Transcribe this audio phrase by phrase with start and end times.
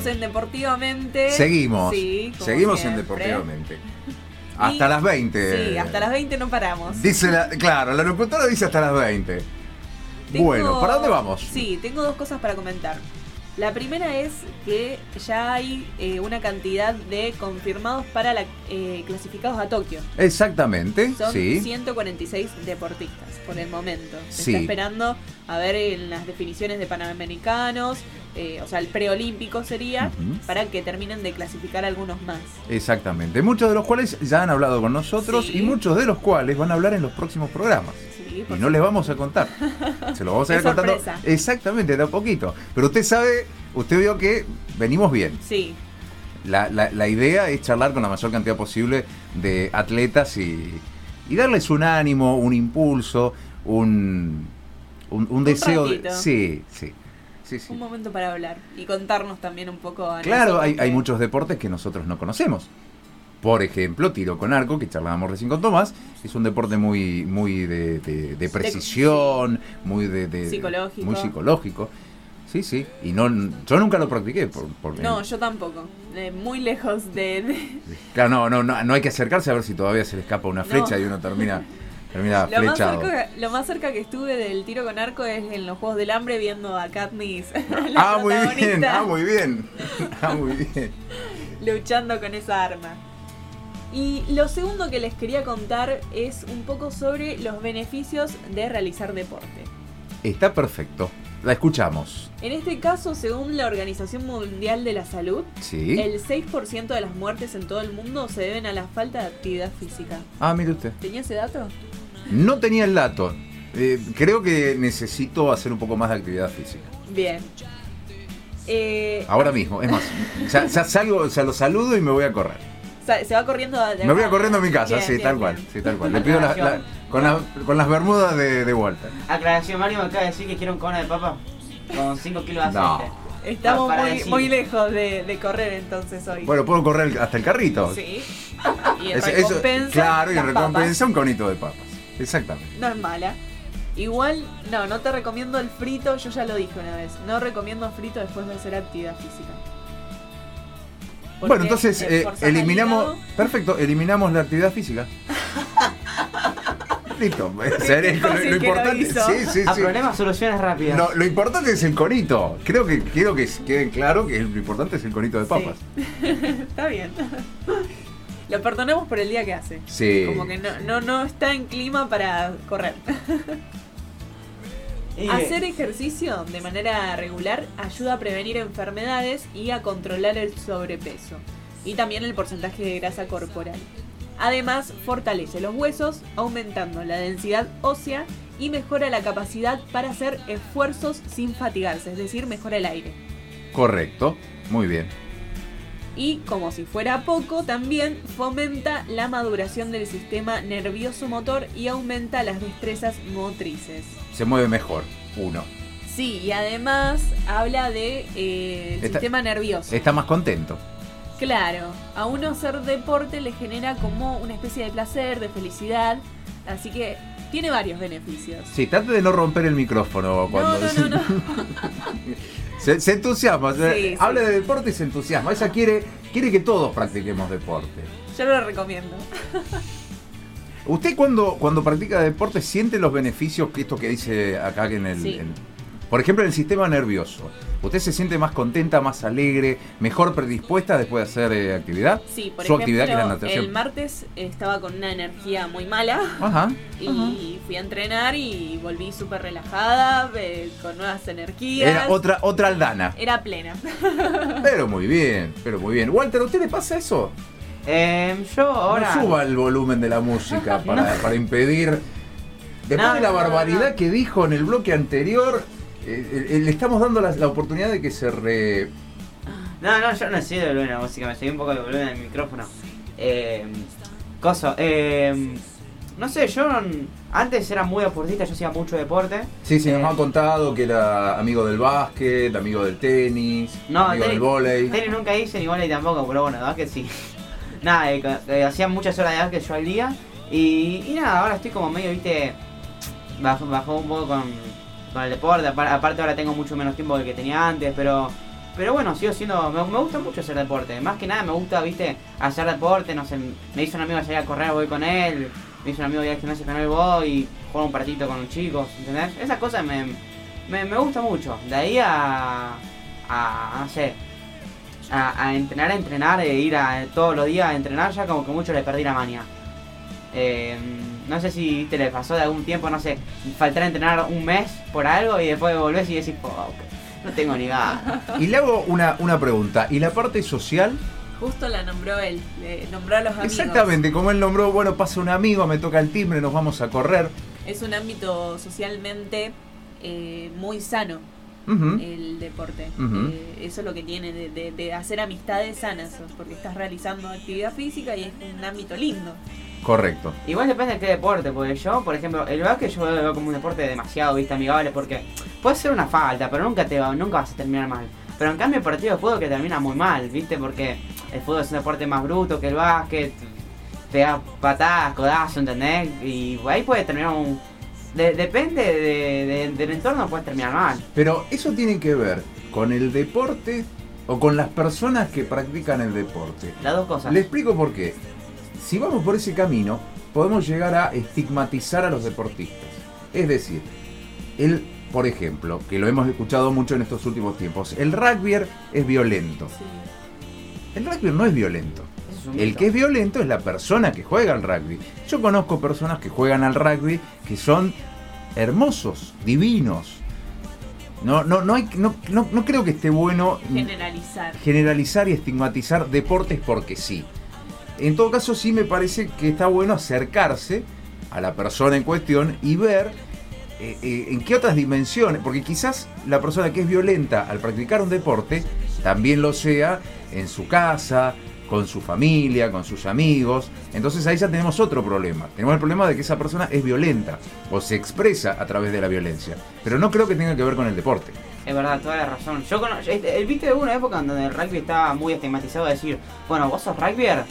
[0.00, 1.30] Estamos en Deportivamente.
[1.30, 1.94] Seguimos.
[1.94, 2.96] Sí, Seguimos en.
[2.96, 3.78] Deportivamente.
[4.58, 5.70] Hasta las 20.
[5.72, 7.00] Sí, hasta las 20 no paramos.
[7.02, 9.38] Dice la, claro, la locutora dice hasta las 20.
[10.32, 11.40] Tengo- Bueno, ¿para dónde vamos?
[11.52, 12.96] Sí, tengo dos cosas para comentar.
[13.56, 14.30] La primera es
[14.64, 20.00] que ya hay eh, una cantidad de confirmados para la, eh, clasificados a Tokio.
[20.16, 21.60] Exactamente, Son sí.
[21.60, 24.16] 146 deportistas por el momento.
[24.30, 24.50] Se Sí.
[24.52, 25.16] está esperando
[25.48, 27.98] a ver en las definiciones de panamericanos,
[28.36, 30.10] eh, o sea, el preolímpico sería,
[30.46, 32.38] para que terminen de clasificar algunos más.
[32.68, 33.42] Exactamente.
[33.42, 35.58] Muchos de los cuales ya han hablado con nosotros Sí.
[35.58, 37.94] y muchos de los cuales van a hablar en los próximos programas.
[38.16, 39.48] Sí, Y no les vamos a contar.
[40.14, 40.96] Se lo vamos a ir contando.
[41.24, 42.54] Exactamente, de a poquito.
[42.74, 44.44] Pero usted sabe, usted vio que
[44.78, 45.36] venimos bien.
[45.46, 45.74] Sí,
[46.44, 49.04] La, la- la idea es charlar con la mayor cantidad posible
[49.34, 50.72] de atletas y,
[51.28, 54.46] y darles un ánimo, un impulso, un,
[55.10, 55.86] un, un deseo.
[55.86, 56.14] de- ratito.
[56.16, 56.92] sí, sí.
[57.50, 57.72] Sí, sí.
[57.72, 61.58] un momento para hablar y contarnos también un poco a Claro, hay, hay muchos deportes
[61.58, 62.68] que nosotros no conocemos.
[63.42, 67.66] Por ejemplo, tiro con arco, que charlábamos recién con Tomás, es un deporte muy, muy
[67.66, 71.06] de, de- de precisión, muy de, Psicológico.
[71.06, 71.88] muy psicológico.
[72.46, 72.84] Sí, sí.
[73.02, 73.28] Y no,
[73.64, 74.46] yo nunca lo practiqué.
[74.48, 75.84] Por, por- No, yo tampoco.
[76.14, 77.42] Eh, muy lejos de...
[77.42, 77.78] de-
[78.12, 80.48] Claro, no, no, no, no hay que acercarse a ver si todavía se le escapa
[80.48, 81.62] una flecha y uno termina,
[82.12, 85.66] termina Lo más, cerca, lo más cerca que estuve del tiro con arco es en
[85.66, 87.46] los Juegos del Hambre viendo a Katniss,
[87.90, 89.68] la Ah, muy bien, ah, muy bien.
[90.22, 90.92] Ah, muy bien.
[91.60, 92.94] luchando con esa arma.
[93.92, 99.14] Y lo segundo que les quería contar es un poco sobre los beneficios de realizar
[99.14, 99.64] deporte.
[100.22, 101.10] Está perfecto.
[101.42, 102.30] La escuchamos.
[102.42, 105.98] En este caso, según la Organización Mundial de la Salud, Sí.
[105.98, 109.26] el 6% de las muertes en todo el mundo se deben a la falta de
[109.28, 110.18] actividad física.
[110.38, 110.92] Ah, mire usted.
[111.00, 111.66] ¿Tenía ese dato?
[112.30, 113.34] No tenía el dato.
[113.74, 116.84] Eh, creo que necesito hacer un poco más de actividad física.
[117.14, 117.38] Bien.
[118.66, 120.02] Eh, Ahora mismo, es más.
[120.52, 122.58] Ya, ya salgo, o sea, lo saludo y me voy a correr.
[123.26, 125.36] se va corriendo a Me voy a corriendo a mi casa, Bien, sí, bien, tal
[125.36, 125.40] bien.
[125.54, 125.66] cual.
[125.72, 126.12] Sí, tal cual.
[126.12, 129.10] Le pido la- la- con, la- con las bermudas de, de Walter.
[129.28, 131.36] Aclaración, Mario me acaba de decir que quiere un cono de papa
[131.94, 132.94] con 5 kilos de No.
[132.96, 133.12] aceite.
[133.42, 136.44] Estamos Para muy, muy lejos de, de correr entonces hoy.
[136.44, 137.94] Bueno, puedo correr hasta el carrito.
[137.94, 138.22] sí.
[139.02, 139.90] Y eso- recompensa.
[139.92, 141.76] claro, y recompensa un conito de papas.
[142.18, 142.76] Exactamente.
[142.78, 143.32] No es mala.
[143.96, 147.12] Igual, no, no te recomiendo el frito, yo ya lo dije una vez.
[147.26, 149.48] No recomiendo frito después de hacer actividad física.
[151.40, 153.16] Porque Bueno, entonces eh, eliminamos.
[153.36, 155.06] Perfecto, eliminamos la actividad física.
[157.20, 158.10] Qué
[158.48, 158.98] lo- importante.
[159.02, 159.26] hizo.
[159.26, 159.82] Sí, sí, A sí.
[159.82, 160.96] problemas, soluciones rápidas.
[160.96, 162.58] No, lo importante es el conito.
[162.64, 165.76] Creo que quiero que quede claro que lo importante es el conito de papas.
[166.22, 167.10] Está bien.
[168.48, 169.80] Lo perdonamos por el día que hace.
[169.86, 170.24] Sí.
[170.26, 172.94] Como que no, no, no está en clima para correr.
[175.16, 181.36] Y- Hacer ejercicio de manera regular ayuda a prevenir enfermedades y a controlar el sobrepeso
[181.84, 183.78] y también el porcentaje de grasa corporal.
[184.40, 188.24] Además, fortalece los huesos, aumentando la densidad ósea
[188.58, 193.12] y mejora la capacidad para hacer esfuerzos sin fatigarse, es decir, mejora el aire.
[193.72, 194.36] Correcto.
[194.70, 195.06] Muy bien.
[196.16, 202.42] Y como si fuera poco, también fomenta la maduración del sistema nervioso motor y aumenta
[202.42, 204.04] las destrezas motrices.
[204.32, 205.04] Se mueve mejor.
[205.36, 205.62] Uno.
[206.14, 209.94] Sí, y además habla de eh, el Está- sistema nervioso.
[209.94, 210.76] Está más contento.
[211.40, 216.18] Claro, a uno hacer deporte le genera como una especie de placer, de felicidad,
[216.66, 217.16] así que
[217.50, 218.64] tiene varios beneficios.
[218.74, 220.78] Sí, trate de no romper el micrófono cuando.
[220.78, 221.22] no, no, no.
[222.78, 223.72] se, se entusiasma.
[223.72, 224.16] Sí, sí.
[224.20, 225.52] Habla de deporte y se entusiasma.
[225.52, 227.88] Ella quiere, quiere que todos practiquemos deporte.
[228.36, 229.16] Yo lo recomiendo.
[230.86, 235.20] ¿Usted cuando, cuando practica deporte siente los beneficios que esto que dice acá en el...
[235.22, 235.38] Sí.
[235.38, 235.69] en-
[236.10, 237.48] por ejemplo, en el sistema nervioso.
[237.82, 242.20] ¿Usted se siente más contenta, más alegre, mejor predispuesta después de hacer eh, actividad?
[242.34, 243.64] Sí, por Su ejemplo, actividad que es la natación.
[243.64, 246.70] el martes estaba con una energía muy mala Ajá.
[247.00, 251.88] y fui a entrenar y volví súper relajada, eh, con nuevas energías.
[251.90, 253.14] Era otra, otra aldana.
[253.16, 253.74] Era plena.
[254.62, 256.10] Pero muy bien, pero muy bien.
[256.10, 257.30] Walter, ¿a usted le pasa eso?
[257.86, 259.14] Em, yo ahora.
[259.14, 261.98] No suba el volumen de la música para, para impedir.
[262.88, 263.96] Después No, de la barbaridad no.
[263.96, 265.62] que dijo en el bloque anterior,
[266.06, 268.90] le estamos dando la, la oportunidad de que se re.
[269.80, 272.06] No, no, yo no sé de volumen la música, me seguí un poco de volumen
[272.08, 272.64] del micrófono.
[273.16, 273.64] Eh,
[274.40, 275.54] coso, eh,
[276.18, 276.68] no sé, yo
[277.32, 279.40] antes era muy deportista, yo hacía mucho deporte.
[279.62, 284.06] Sí, sí, nos Eh, han contado que era amigo del básquet, amigo del tenis, No,
[284.06, 284.88] amigo tenis- del vóley.
[284.90, 287.06] Tenis nunca hice, ni volei tampoco, pero bueno, básquet sí.
[287.82, 290.14] nada, eh, eh, hacía muchas horas de básquet yo al día.
[290.50, 292.52] Y, y nada, ahora estoy como medio, viste,
[293.40, 294.42] bajó, bajó un poco con,
[295.12, 295.66] con el deporte.
[295.68, 298.30] apar- Aparte ahora tengo mucho menos tiempo del que tenía antes, pero...
[298.76, 299.70] pero bueno, sigo siendo.
[299.70, 301.00] Me, gusta mucho hacer deporte.
[301.00, 303.14] Más que nada me gusta, viste, hacer deporte.
[303.14, 303.38] No sé,
[303.74, 305.50] me hizo un amigo salir a correr, voy con él.
[305.84, 307.48] Me hizo un amigo ir al gimnasio con él, voy.
[307.72, 309.36] Juego un partidito con los chicos, ¿entendés?
[309.40, 310.06] Esas cosas me,
[310.68, 311.58] me, gusta mucho.
[311.68, 312.72] De ahí a.
[313.28, 313.78] a.
[313.80, 314.14] no sé.
[315.12, 318.52] A, entrenar, a entrenar, e ir a, todos los días a entrenar, ya como que
[318.52, 319.42] mucho le perdí la maña.
[320.32, 320.78] Eh,
[321.28, 323.18] no sé si te le pasó de algún tiempo, no sé,
[323.58, 326.68] faltar a entrenar un mes por algo y después volvés y decís, "Oh,
[327.24, 328.02] no tengo ni ganas.
[328.38, 329.86] Y le hago una, una pregunta.
[329.90, 330.96] ¿Y la parte social?
[331.38, 333.52] Justo la nombró él, le nombró a los amigos.
[333.58, 336.88] Exactamente, como él nombró, bueno, pasa un amigo, me toca el timbre, nos vamos a
[336.88, 337.28] correr.
[337.66, 339.52] Es un ámbito socialmente
[340.02, 341.18] eh, muy sano
[342.00, 342.88] el deporte.
[343.30, 347.28] Eh, eso es lo que tiene de, de- de hacer amistades sanas, porque estás realizando
[347.28, 349.34] actividad física y es un ámbito lindo.
[349.82, 350.32] Correcto.
[350.46, 353.48] Igual depende de qué deporte, porque yo, por ejemplo, el básquet yo lo veo como
[353.48, 355.22] un deporte demasiado, viste, amigable, porque
[355.62, 358.06] puede ser una falta, pero nunca te va, nunca vas a terminar mal.
[358.38, 360.98] Pero en cambio el partido de fútbol que termina muy mal, viste, porque
[361.32, 363.32] el fútbol es un deporte más bruto que el básquet,
[364.12, 366.08] pega patadas, codazos, ¿entendés?
[366.22, 367.60] Y ahí puede terminar un...
[368.14, 371.02] de- depende de- de- del entorno, puede terminar mal.
[371.14, 373.84] Pero eso tiene que ver con el deporte
[374.26, 376.72] o con las personas que practican el deporte.
[376.82, 377.32] Las dos cosas.
[377.32, 378.14] Le explico por qué.
[378.84, 380.00] Si vamos por ese camino,
[380.32, 382.78] podemos llegar a estigmatizar a los deportistas.
[383.32, 383.82] Es decir,
[384.58, 388.54] el, por ejemplo, que lo hemos escuchado mucho en estos últimos tiempos, el rugby
[388.92, 389.68] es violento.
[390.94, 392.02] El rugby no es violento.
[392.56, 394.98] El que es violento es la persona que juega al rugby.
[395.28, 397.92] Yo conozco personas que juegan al rugby que son
[398.56, 400.16] hermosos, divinos.
[401.22, 404.56] No, no, no, hay, no, no, no creo que esté bueno Generalizar.
[404.56, 407.24] generalizar y estigmatizar deportes porque sí.
[408.00, 410.82] En todo caso, sí me parece que está bueno acercarse
[411.30, 413.12] a la persona en cuestión y ver
[413.78, 418.02] eh, eh, en qué otras dimensiones, porque quizás la persona que es violenta al practicar
[418.02, 418.64] un deporte
[419.02, 420.00] también lo sea
[420.32, 421.34] en su casa,
[421.68, 423.70] con su familia, con sus amigos.
[423.94, 425.46] Entonces ahí ya tenemos otro problema.
[425.54, 427.38] Tenemos el problema de que esa persona es violenta
[427.70, 429.56] o se expresa a través de la violencia.
[429.84, 431.30] Pero no creo que tenga que ver con el deporte.
[431.64, 432.64] Es verdad, toda la razón.
[432.68, 435.92] Yo cono- este, el viste de una época donde el rugby estaba muy estigmatizado de
[435.92, 436.18] decir,
[436.48, 437.44] bueno, vos sos rugbyer,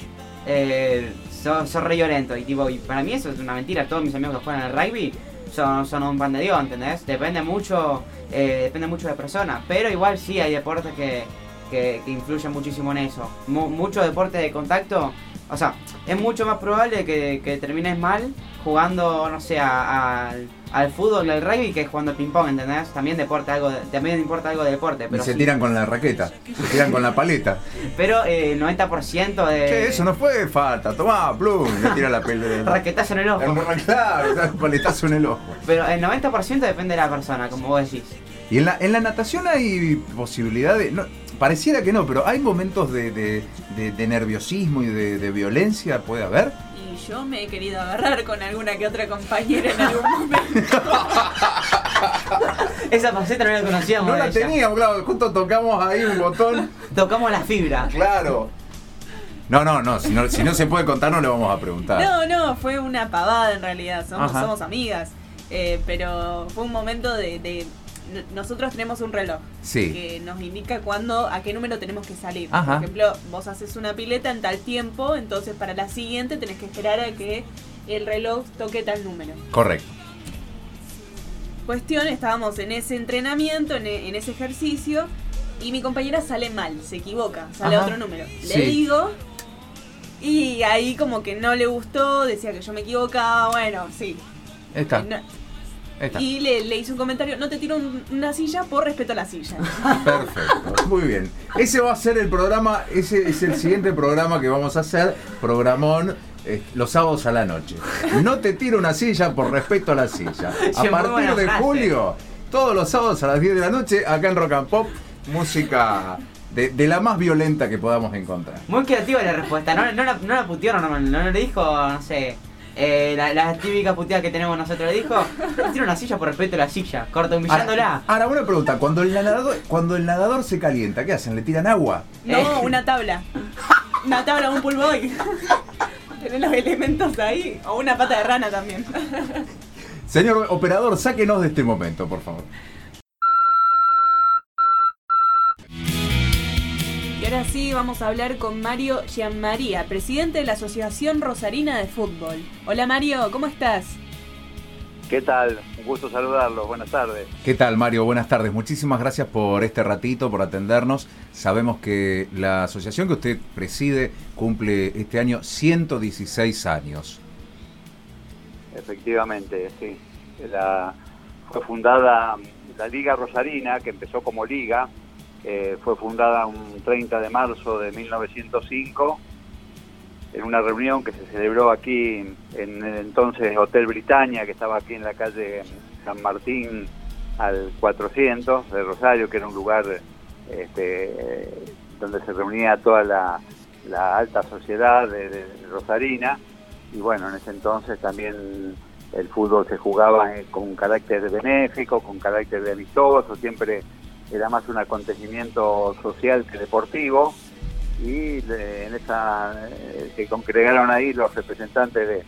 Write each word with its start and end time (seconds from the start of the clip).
eh, 0.52 1.14
sos, 1.32 1.70
sos 1.70 1.84
re. 1.84 1.96
Y 1.96 2.44
tipo, 2.44 2.70
y 2.70 2.78
para 2.80 3.04
mí 3.04 3.14
eso 3.14 3.30
es 3.30 3.40
una 3.40 3.54
mentira. 3.54 3.88
Todos 3.88 4.04
mis 4.04 4.16
amigos 4.16 4.40
que 4.40 4.44
juegan 4.46 4.64
al 4.64 4.72
rugby 4.74 5.14
son, 5.54 5.86
son 5.86 6.04
un 6.04 6.18
pan 6.18 6.34
de 6.34 6.42
Dios, 6.42 6.60
¿entendés? 6.60 7.06
Depende 7.06 7.42
mucho, 7.42 8.04
eh, 8.32 8.62
depende 8.64 8.88
mucho 8.88 9.08
de 9.08 9.14
la 9.14 9.18
persona. 9.18 9.62
Pero 9.68 9.90
igual 9.90 10.18
sí 10.18 10.40
hay 10.40 10.54
deportes 10.54 10.94
que, 10.94 11.24
que, 11.70 12.02
influyen 12.08 12.52
muchísimo 12.52 12.92
en 12.92 12.98
eso. 13.00 13.30
Mu- 13.48 13.70
mucho 13.70 14.02
deporte 14.02 14.38
de 14.40 14.52
contacto. 14.52 15.14
O 15.52 15.58
sea, 15.58 15.74
es 16.08 16.20
mucho 16.20 16.46
más 16.46 16.58
probable 16.58 17.06
que, 17.06 17.42
que 17.44 17.58
termines 17.58 17.98
mal 17.98 18.34
jugando, 18.64 19.30
no 19.30 19.40
sé, 19.40 19.60
al- 19.60 20.48
al 20.72 20.92
fútbol, 20.92 21.30
al 21.30 21.42
rugby, 21.42 21.74
que 21.74 21.86
jugando 21.86 22.12
al 22.12 22.18
ping-pong, 22.18 22.50
¿entendés? 22.50 22.90
También, 22.90 23.18
deporte, 23.18 23.52
algo 23.52 23.72
también 23.92 24.20
importa 24.20 24.50
algo 24.50 24.64
de 24.64 24.72
deporte. 24.72 25.08
Pero, 25.10 25.24
y 25.24 25.26
se 25.26 25.34
sí. 25.34 25.38
tiran 25.38 25.60
con 25.60 25.74
la 25.74 25.86
raqueta, 25.86 26.28
se 26.28 26.64
tiran 26.72 26.92
con 26.92 27.02
la 27.02 27.14
paleta. 27.16 27.58
pero 27.98 28.24
eh, 28.26 28.54
el 28.54 28.62
90% 28.62 29.48
de... 29.48 29.66
Che, 29.68 29.88
eso 29.88 30.04
no 30.04 30.14
fue 30.14 30.48
falta, 30.48 30.94
tomá, 30.94 31.38
plum, 31.38 31.68
le 31.82 31.90
tira 31.92 32.10
la 32.10 32.22
pelota. 32.22 32.70
Raquetazo 32.72 33.14
en 33.14 33.20
el 33.20 33.30
ojo. 33.30 33.56
Claro, 33.86 34.54
paletazo 34.60 35.08
en 35.08 35.14
el 35.14 35.26
ojo. 35.26 35.40
Pero 35.66 35.88
el 35.88 36.02
90% 36.02 36.60
depende 36.60 36.96
de 36.96 36.98
la 36.98 37.10
persona, 37.10 37.50
como 37.50 37.70
vos 37.70 37.82
decís. 37.82 38.04
Y 38.52 38.58
en 38.58 38.66
la, 38.66 38.78
en 38.80 38.92
la 38.92 39.00
natación 39.00 39.48
hay 39.48 39.96
posibilidad 40.16 40.78
de. 40.78 40.92
no, 40.92 41.06
pareciera 41.38 41.82
que 41.84 41.94
no, 41.94 42.06
pero 42.06 42.28
hay 42.28 42.40
momentos 42.40 42.92
de, 42.92 43.12
de- 43.12 43.44
de- 43.76 43.92
de 43.92 44.08
nerviosismo 44.08 44.82
y 44.84 44.88
de, 44.88 45.18
de 45.20 45.32
violencia, 45.32 46.02
¿puede 46.02 46.24
haber? 46.24 46.52
Y 46.76 46.98
yo 47.10 47.24
me 47.26 47.44
he 47.44 47.48
querido 47.48 47.80
agarrar 47.80 48.24
con 48.24 48.42
alguna 48.42 48.76
que 48.78 48.88
otra 48.88 49.08
compañera 49.08 49.72
en 49.72 49.82
algún 49.82 50.12
momento. 50.12 50.54
Esa 52.92 53.12
faceta 53.14 53.44
no 53.44 53.52
la 53.52 53.62
conocíamos. 53.62 54.10
No 54.10 54.18
la 54.18 54.28
ella. 54.28 54.42
teníamos, 54.42 54.78
claro, 54.78 55.04
justo 55.06 55.32
tocamos 55.32 55.84
ahí 55.86 56.04
un 56.04 56.18
botón. 56.20 56.70
Tocamos 56.96 57.32
la 57.32 57.42
fibra. 57.42 57.88
Claro. 57.92 58.50
No, 59.48 59.64
no, 59.64 59.82
no, 59.82 60.00
si 60.00 60.10
no, 60.10 60.28
si 60.30 60.44
no 60.44 60.54
se 60.54 60.68
puede 60.68 60.86
contar 60.86 61.12
no 61.12 61.22
le 61.22 61.28
vamos 61.28 61.56
a 61.56 61.60
preguntar. 61.60 62.02
No, 62.02 62.26
no, 62.28 62.56
fue 62.56 62.80
una 62.80 63.10
pavada 63.10 63.54
en 63.54 63.62
realidad. 63.62 64.06
Somos, 64.08 64.62
amigas. 64.62 65.10
Eh, 65.52 65.82
pero 65.88 66.48
fue 66.54 66.64
un 66.66 66.72
momento 66.72 67.16
de, 67.16 67.66
Nosotros 68.34 68.72
tenemos 68.72 69.02
un 69.02 69.12
reloj 69.14 69.40
Sí. 69.62 69.92
que 69.94 70.20
nos 70.22 70.42
indica 70.42 70.80
cuándo, 70.82 71.28
a 71.28 71.42
qué 71.44 71.54
número 71.54 71.78
tenemos 71.80 72.08
que 72.08 72.16
salir. 72.16 72.50
Ajá. 72.52 72.76
Por 72.76 72.84
ejemplo, 72.84 73.14
vos 73.32 73.48
haces 73.48 73.76
una 73.76 73.94
pileta 73.96 74.32
en 74.32 74.42
tal 74.42 74.58
tiempo, 74.60 75.16
entonces 75.16 75.56
para 75.56 75.74
la 75.74 75.90
siguiente 75.90 76.38
tenés 76.38 76.58
que 76.58 76.66
esperar 76.66 77.00
a 77.00 77.12
que 77.12 77.44
el 77.88 78.06
reloj 78.06 78.46
toque 78.58 78.84
tal 78.84 79.04
número. 79.04 79.34
Correcto. 79.52 79.86
Cuestión, 81.66 82.08
estábamos 82.08 82.58
en 82.60 82.72
ese 82.72 82.96
entrenamiento, 82.96 83.76
en, 83.76 83.86
e- 83.86 84.08
en 84.10 84.16
ese 84.16 84.32
ejercicio, 84.32 85.06
y 85.62 85.72
mi 85.72 85.82
compañera 85.82 86.22
sale 86.22 86.50
mal, 86.50 86.74
se 86.84 86.96
equivoca, 86.98 87.48
sale 87.56 87.76
Ajá. 87.76 87.86
otro 87.86 87.98
número. 87.98 88.26
Le 88.42 88.54
Sí. 88.54 88.62
digo, 88.62 89.12
y 90.22 90.64
ahí 90.64 90.96
como 90.96 91.22
que 91.22 91.36
no 91.36 91.54
le 91.56 91.68
gustó, 91.68 92.26
decía 92.26 92.52
que 92.54 92.62
yo 92.62 92.74
me 92.74 92.82
equivocaba, 92.82 93.50
bueno, 93.52 93.86
sí. 93.96 94.16
Está, 94.74 95.04
No- 95.04 95.18
está. 95.18 95.24
Y 96.20 96.40
le, 96.40 96.64
le 96.66 96.78
hice 96.78 96.92
un 96.94 96.98
comentario, 96.98 97.38
no 97.38 97.50
te 97.50 97.58
tiro 97.58 97.76
un- 97.76 98.04
una 98.12 98.32
silla 98.34 98.64
por 98.64 98.86
respeto 98.86 99.12
a 99.12 99.16
la 99.16 99.26
silla. 99.26 99.58
Perfecto, 100.06 100.88
muy 100.88 101.02
bien. 101.02 101.30
Ese 101.58 101.82
va 101.82 101.92
a 101.92 101.96
ser 101.96 102.18
el 102.18 102.30
programa, 102.30 102.84
ese 102.94 103.30
es 103.30 103.44
el 103.44 103.56
siguiente 103.56 103.92
programa 103.94 104.40
que 104.40 104.48
vamos 104.50 104.78
a 104.78 104.82
hacer, 104.82 105.16
programón 105.42 106.16
eh, 106.46 106.62
los 106.76 106.92
sábados 106.92 107.26
a 107.26 107.32
la 107.32 107.46
noche. 107.46 107.76
No 108.24 108.40
te 108.40 108.54
tiro 108.54 108.78
una 108.78 108.94
silla 108.94 109.34
por 109.34 109.52
respeto 109.52 109.92
a 109.92 109.96
la 109.96 110.08
silla. 110.08 110.52
A 110.78 110.84
partir 110.86 111.36
de 111.36 111.44
frase. 111.46 111.64
julio, 111.64 112.16
todos 112.50 112.74
los 112.74 112.90
sábados 112.90 113.22
a 113.24 113.28
las 113.28 113.42
10 113.42 113.56
de 113.56 113.62
la 113.62 113.70
noche, 113.70 114.06
acá 114.08 114.30
en 114.30 114.36
Rock 114.36 114.52
and 114.54 114.68
Pop, 114.68 114.88
música 115.34 116.18
de, 116.56 116.70
de 116.70 116.88
la 116.88 117.00
más 117.00 117.18
violenta 117.18 117.70
que 117.70 117.78
podamos 117.78 118.14
encontrar. 118.16 118.60
Muy 118.68 118.84
creativa 118.86 119.22
la 119.22 119.34
respuesta. 119.34 119.74
No, 119.76 119.92
no, 119.92 120.04
la, 120.04 120.14
no 120.16 120.34
la 120.34 120.48
putearon, 120.48 120.82
no, 120.82 121.00
no 121.00 121.32
le 121.32 121.40
dijo, 121.40 121.62
no 121.64 122.02
sé. 122.02 122.38
Eh, 122.82 123.14
la, 123.18 123.34
la 123.34 123.58
típica 123.58 123.94
puteada 123.94 124.22
que 124.22 124.32
tenemos 124.32 124.58
nosotros 124.58 124.88
le 124.90 125.02
dijo, 125.02 125.14
tiene 125.74 125.84
una 125.84 125.98
silla 125.98 126.18
por 126.18 126.30
respeto 126.30 126.56
a 126.56 126.60
la 126.60 126.70
silla, 126.70 127.08
corta 127.12 127.36
humillándola. 127.36 128.04
Ahora, 128.08 128.26
ahora, 128.26 128.28
una 128.28 128.46
pregunta, 128.46 128.78
cuando 128.78 129.02
el 129.02 129.14
nadador, 129.14 129.58
cuando 129.68 129.98
el 129.98 130.06
nadador 130.06 130.46
se 130.46 130.60
calienta, 130.60 131.06
¿qué 131.06 131.12
hacen? 131.12 131.36
¿Le 131.36 131.42
tiran 131.42 131.68
agua? 131.68 132.06
No, 132.24 132.38
Eh. 132.38 132.46
una 132.64 132.86
tabla. 132.86 133.22
Una 134.06 134.24
tabla, 134.24 134.50
un 134.50 134.62
pulboy. 134.62 135.12
Tenés 136.24 136.40
los 136.40 136.54
elementos 136.54 137.20
ahí. 137.20 137.60
O 137.68 137.80
una 137.80 137.98
pata 137.98 138.18
de 138.20 138.24
rana 138.24 138.50
también. 138.50 138.86
Señor 140.08 140.48
operador, 140.50 140.98
sáquenos 140.98 141.42
de 141.42 141.48
este 141.50 141.64
momento, 141.64 142.08
por 142.08 142.22
favor. 142.22 142.44
Y 147.50 147.52
ahora 147.52 147.68
sí 147.68 147.74
vamos 147.74 148.02
a 148.02 148.10
hablar 148.10 148.38
con 148.38 148.62
Mario 148.62 149.02
Gianmaría, 149.08 149.86
presidente 149.86 150.40
de 150.40 150.46
la 150.46 150.54
Asociación 150.54 151.20
Rosarina 151.20 151.80
de 151.80 151.88
Fútbol. 151.88 152.44
Hola 152.68 152.86
Mario, 152.86 153.30
¿cómo 153.32 153.48
estás? 153.48 153.98
¿Qué 155.10 155.22
tal? 155.22 155.60
Un 155.80 155.86
gusto 155.86 156.10
saludarlos. 156.10 156.68
Buenas 156.68 156.92
tardes. 156.92 157.28
¿Qué 157.44 157.56
tal, 157.56 157.76
Mario? 157.76 158.06
Buenas 158.06 158.28
tardes. 158.28 158.54
Muchísimas 158.54 159.00
gracias 159.00 159.28
por 159.28 159.64
este 159.64 159.82
ratito, 159.82 160.30
por 160.30 160.44
atendernos. 160.44 161.08
Sabemos 161.32 161.80
que 161.80 162.28
la 162.36 162.66
asociación 162.66 163.08
que 163.08 163.14
usted 163.14 163.40
preside 163.56 164.12
cumple 164.36 164.88
este 165.00 165.20
año 165.20 165.42
116 165.42 166.66
años. 166.68 167.20
Efectivamente, 168.76 169.70
sí. 169.80 169.98
La, 170.52 170.94
fue 171.52 171.64
fundada 171.64 172.36
la 172.78 172.88
Liga 172.88 173.16
Rosarina, 173.16 173.80
que 173.80 173.90
empezó 173.90 174.22
como 174.22 174.46
liga, 174.46 174.88
eh, 175.44 175.78
fue 175.84 175.96
fundada 175.96 176.46
un 176.46 176.82
30 176.84 177.20
de 177.22 177.30
marzo 177.30 177.80
de 177.80 177.92
1905 177.92 179.20
en 180.34 180.44
una 180.44 180.62
reunión 180.62 181.04
que 181.04 181.12
se 181.12 181.26
celebró 181.28 181.72
aquí 181.72 182.26
en 182.56 182.84
el 182.84 182.98
entonces 182.98 183.58
Hotel 183.58 183.88
Britannia, 183.88 184.46
que 184.46 184.52
estaba 184.52 184.78
aquí 184.78 184.94
en 184.94 185.04
la 185.04 185.14
calle 185.14 185.64
San 186.06 186.22
Martín 186.22 186.88
al 187.38 187.72
400 187.80 188.70
de 188.72 188.84
Rosario, 188.84 189.30
que 189.30 189.38
era 189.38 189.48
un 189.48 189.56
lugar 189.56 189.86
este, 190.50 191.50
donde 192.00 192.20
se 192.22 192.34
reunía 192.34 192.78
toda 192.78 193.04
la, 193.04 193.40
alta 194.18 194.44
sociedad 194.44 195.08
de, 195.08 195.46
Rosarina. 195.72 196.38
Y 196.94 197.00
bueno, 197.00 197.30
en 197.30 197.36
ese 197.36 197.52
entonces 197.52 198.00
también 198.00 198.76
el 199.14 199.28
fútbol 199.30 199.66
se 199.68 199.78
jugaba 199.78 200.32
con 200.52 200.76
carácter 200.76 201.30
benéfico, 201.30 202.00
con 202.00 202.20
carácter 202.20 202.64
de 202.64 202.74
amistoso, 202.74 203.36
siempre 203.36 203.82
era 204.32 204.50
más 204.50 204.68
un 204.68 204.78
acontecimiento 204.78 205.96
social 206.02 206.46
que 206.46 206.58
deportivo 206.58 207.34
y 208.02 208.40
en 208.40 208.96
esa 208.96 209.70
eh, 209.70 210.12
se 210.16 210.28
congregaron 210.28 210.90
ahí 210.90 211.14
los 211.14 211.34
representantes 211.36 212.08
de, 212.08 212.24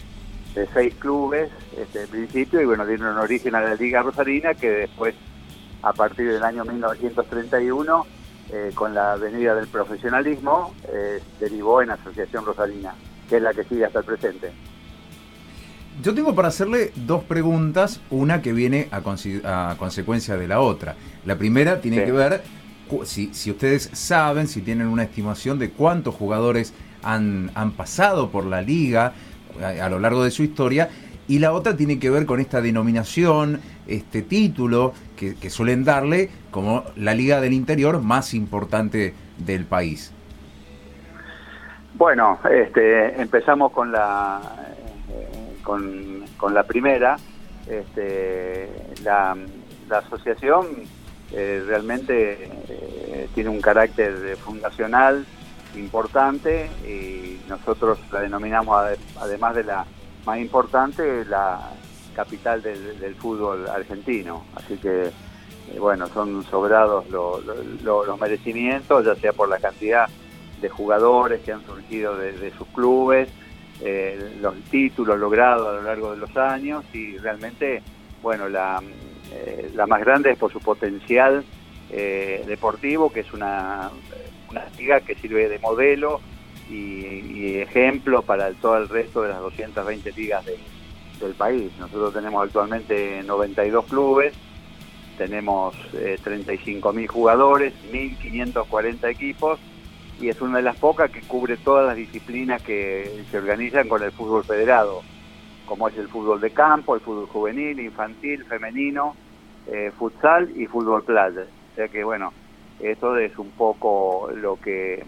seis 0.74 0.94
clubes 0.96 1.50
este, 1.78 2.02
en 2.02 2.08
principio 2.10 2.60
y 2.62 2.66
bueno 2.66 2.86
dieron 2.86 3.18
origen 3.18 3.56
a 3.56 3.62
la 3.62 3.76
Liga 3.76 4.02
Rosarina 4.02 4.54
que 4.54 4.70
después 4.70 5.16
a 5.82 5.94
partir 5.94 6.30
del 6.30 6.44
año 6.44 6.66
1931 6.66 8.06
eh, 8.52 8.72
con 8.76 8.94
la 8.94 9.16
venida 9.16 9.56
del 9.56 9.68
profesionalismo 9.68 10.74
eh, 10.90 11.22
derivó 11.40 11.82
en 11.82 11.92
Asociación 11.92 12.46
Rosarina 12.46 12.94
que 13.30 13.38
es 13.38 13.42
la 13.42 13.54
que 13.54 13.64
sigue 13.64 13.86
hasta 13.86 14.00
el 14.00 14.06
presente. 14.06 14.52
Yo 16.02 16.16
tengo 16.16 16.34
para 16.34 16.48
hacerle 16.48 16.92
dos 16.96 17.24
preguntas, 17.24 18.02
una 18.10 18.42
que 18.42 18.54
viene 18.54 18.88
a, 18.92 19.02
consecuencia 19.78 20.36
de 20.36 20.48
la 20.48 20.60
otra. 20.60 20.96
La 21.26 21.36
primera 21.36 21.80
tiene 21.80 22.04
que 22.04 22.12
ver 22.12 22.42
si, 23.04 23.32
si 23.36 23.52
ustedes 23.52 23.90
saben, 23.94 24.48
si 24.48 24.62
tienen 24.62 24.88
una 24.88 25.04
estimación 25.04 25.60
de 25.60 25.70
cuántos 25.70 26.16
jugadores 26.16 26.74
han, 27.04 27.52
han 27.54 27.74
pasado 27.74 28.32
por 28.32 28.46
la 28.46 28.64
liga 28.64 29.14
a, 29.64 29.90
lo 29.90 30.00
largo 30.00 30.24
de 30.24 30.32
su 30.32 30.42
historia, 30.42 30.90
y 31.28 31.38
la 31.38 31.54
otra 31.54 31.78
tiene 31.78 32.00
que 32.00 32.10
ver 32.10 32.26
con 32.26 32.40
esta 32.40 32.62
denominación, 32.62 33.62
este 33.86 34.24
título 34.24 34.94
que, 35.16 35.50
suelen 35.52 35.84
darle 35.84 36.32
como 36.50 36.84
la 36.96 37.14
liga 37.14 37.42
del 37.42 37.54
interior 37.54 38.02
más 38.02 38.34
importante 38.34 39.14
del 39.38 39.66
país. 39.66 40.12
Bueno, 41.94 42.40
este, 42.50 43.22
empezamos 43.22 43.72
con 43.72 43.92
la 43.92 44.42
con, 46.38 46.54
la 46.54 46.64
primera. 46.64 47.18
Este, 47.68 48.70
la, 49.04 49.38
asociación 49.90 50.68
eh, 51.34 51.64
realmente 51.68 52.50
eh, 52.70 53.28
tiene 53.36 53.50
un 53.50 53.60
carácter 53.60 54.38
fundacional 54.38 55.26
importante 55.76 56.70
y 56.88 57.42
nosotros 57.50 58.00
la 58.10 58.22
denominamos, 58.22 58.98
además 59.20 59.56
de 59.56 59.64
la 59.66 59.86
más 60.26 60.40
importante, 60.40 61.26
la 61.26 61.72
capital 62.16 62.62
del, 62.62 63.16
fútbol 63.16 63.68
argentino. 63.68 64.46
Así 64.56 64.78
que, 64.78 65.08
eh, 65.08 65.80
bueno, 65.80 66.08
son 66.08 66.44
sobrados 66.46 67.10
los 67.10 68.20
merecimientos, 68.20 69.06
ya 69.06 69.16
sea 69.16 69.34
por 69.34 69.50
la 69.50 69.60
cantidad 69.60 70.08
de 70.62 70.70
jugadores 70.70 71.42
que 71.42 71.52
han 71.52 71.66
surgido 71.66 72.16
de, 72.16 72.52
sus 72.58 72.68
clubes, 72.68 73.30
los 74.40 74.56
títulos 74.70 75.20
logrados 75.20 75.68
a 75.68 75.72
lo 75.74 75.82
largo 75.82 76.12
de 76.12 76.18
los 76.18 76.36
años 76.38 76.86
y 76.94 77.18
realmente, 77.18 77.82
bueno, 78.22 78.48
la 78.48 78.82
eh, 79.32 79.72
la 79.74 79.88
más 79.88 80.02
grande 80.02 80.32
es 80.32 80.38
por 80.38 80.52
su 80.52 80.60
potencial 80.60 81.44
eh, 81.90 82.44
deportivo, 82.48 83.12
que 83.12 83.22
es 83.22 83.34
una, 83.34 83.90
una 84.50 84.66
liga 84.78 85.00
que 85.00 85.16
sirve 85.16 85.48
de 85.48 85.60
modelo 85.60 86.20
y, 86.70 87.58
ejemplo 87.58 88.22
para 88.22 88.52
todo 88.54 88.78
el 88.78 88.90
resto 88.90 89.22
de 89.22 89.30
las 89.30 89.40
220 89.40 90.12
ligas 90.14 90.46
del 90.46 91.34
país. 91.34 91.72
Nosotros 91.80 92.14
tenemos 92.14 92.44
actualmente 92.44 93.22
92 93.24 93.86
clubes, 93.86 94.34
tenemos 95.18 95.76
eh, 95.94 96.18
35.000 96.24 97.08
jugadores, 97.08 97.74
1.540 97.92 99.10
equipos 99.10 99.60
y 100.20 100.30
es 100.30 100.42
una 100.42 100.58
de 100.58 100.64
las 100.64 100.78
pocas 100.78 101.10
que 101.10 101.22
cubre 101.22 101.58
todas 101.58 101.88
las 101.88 101.96
disciplinas 101.96 102.62
que 102.62 103.24
se 103.30 103.38
organizan 103.38 103.88
con 103.88 104.04
el 104.04 104.12
fútbol 104.12 104.44
federado 104.44 105.02
como 105.72 105.88
es 105.88 105.98
el 105.98 106.10
fútbol 106.10 106.42
de 106.42 106.52
campo, 106.52 106.96
el 106.96 107.00
fútbol 107.00 107.28
juvenil, 107.28 107.80
infantil, 107.80 108.44
femenino, 108.44 109.16
eh, 109.68 109.90
futsal 109.98 110.52
y 110.54 110.66
fútbol 110.66 111.02
playa. 111.06 111.44
O 111.44 111.76
sea 111.76 111.88
que 111.88 112.04
bueno, 112.04 112.34
eso 112.82 113.16
es 113.18 113.38
un 113.38 113.52
poco 113.52 114.30
lo 114.36 114.58
que 114.58 115.02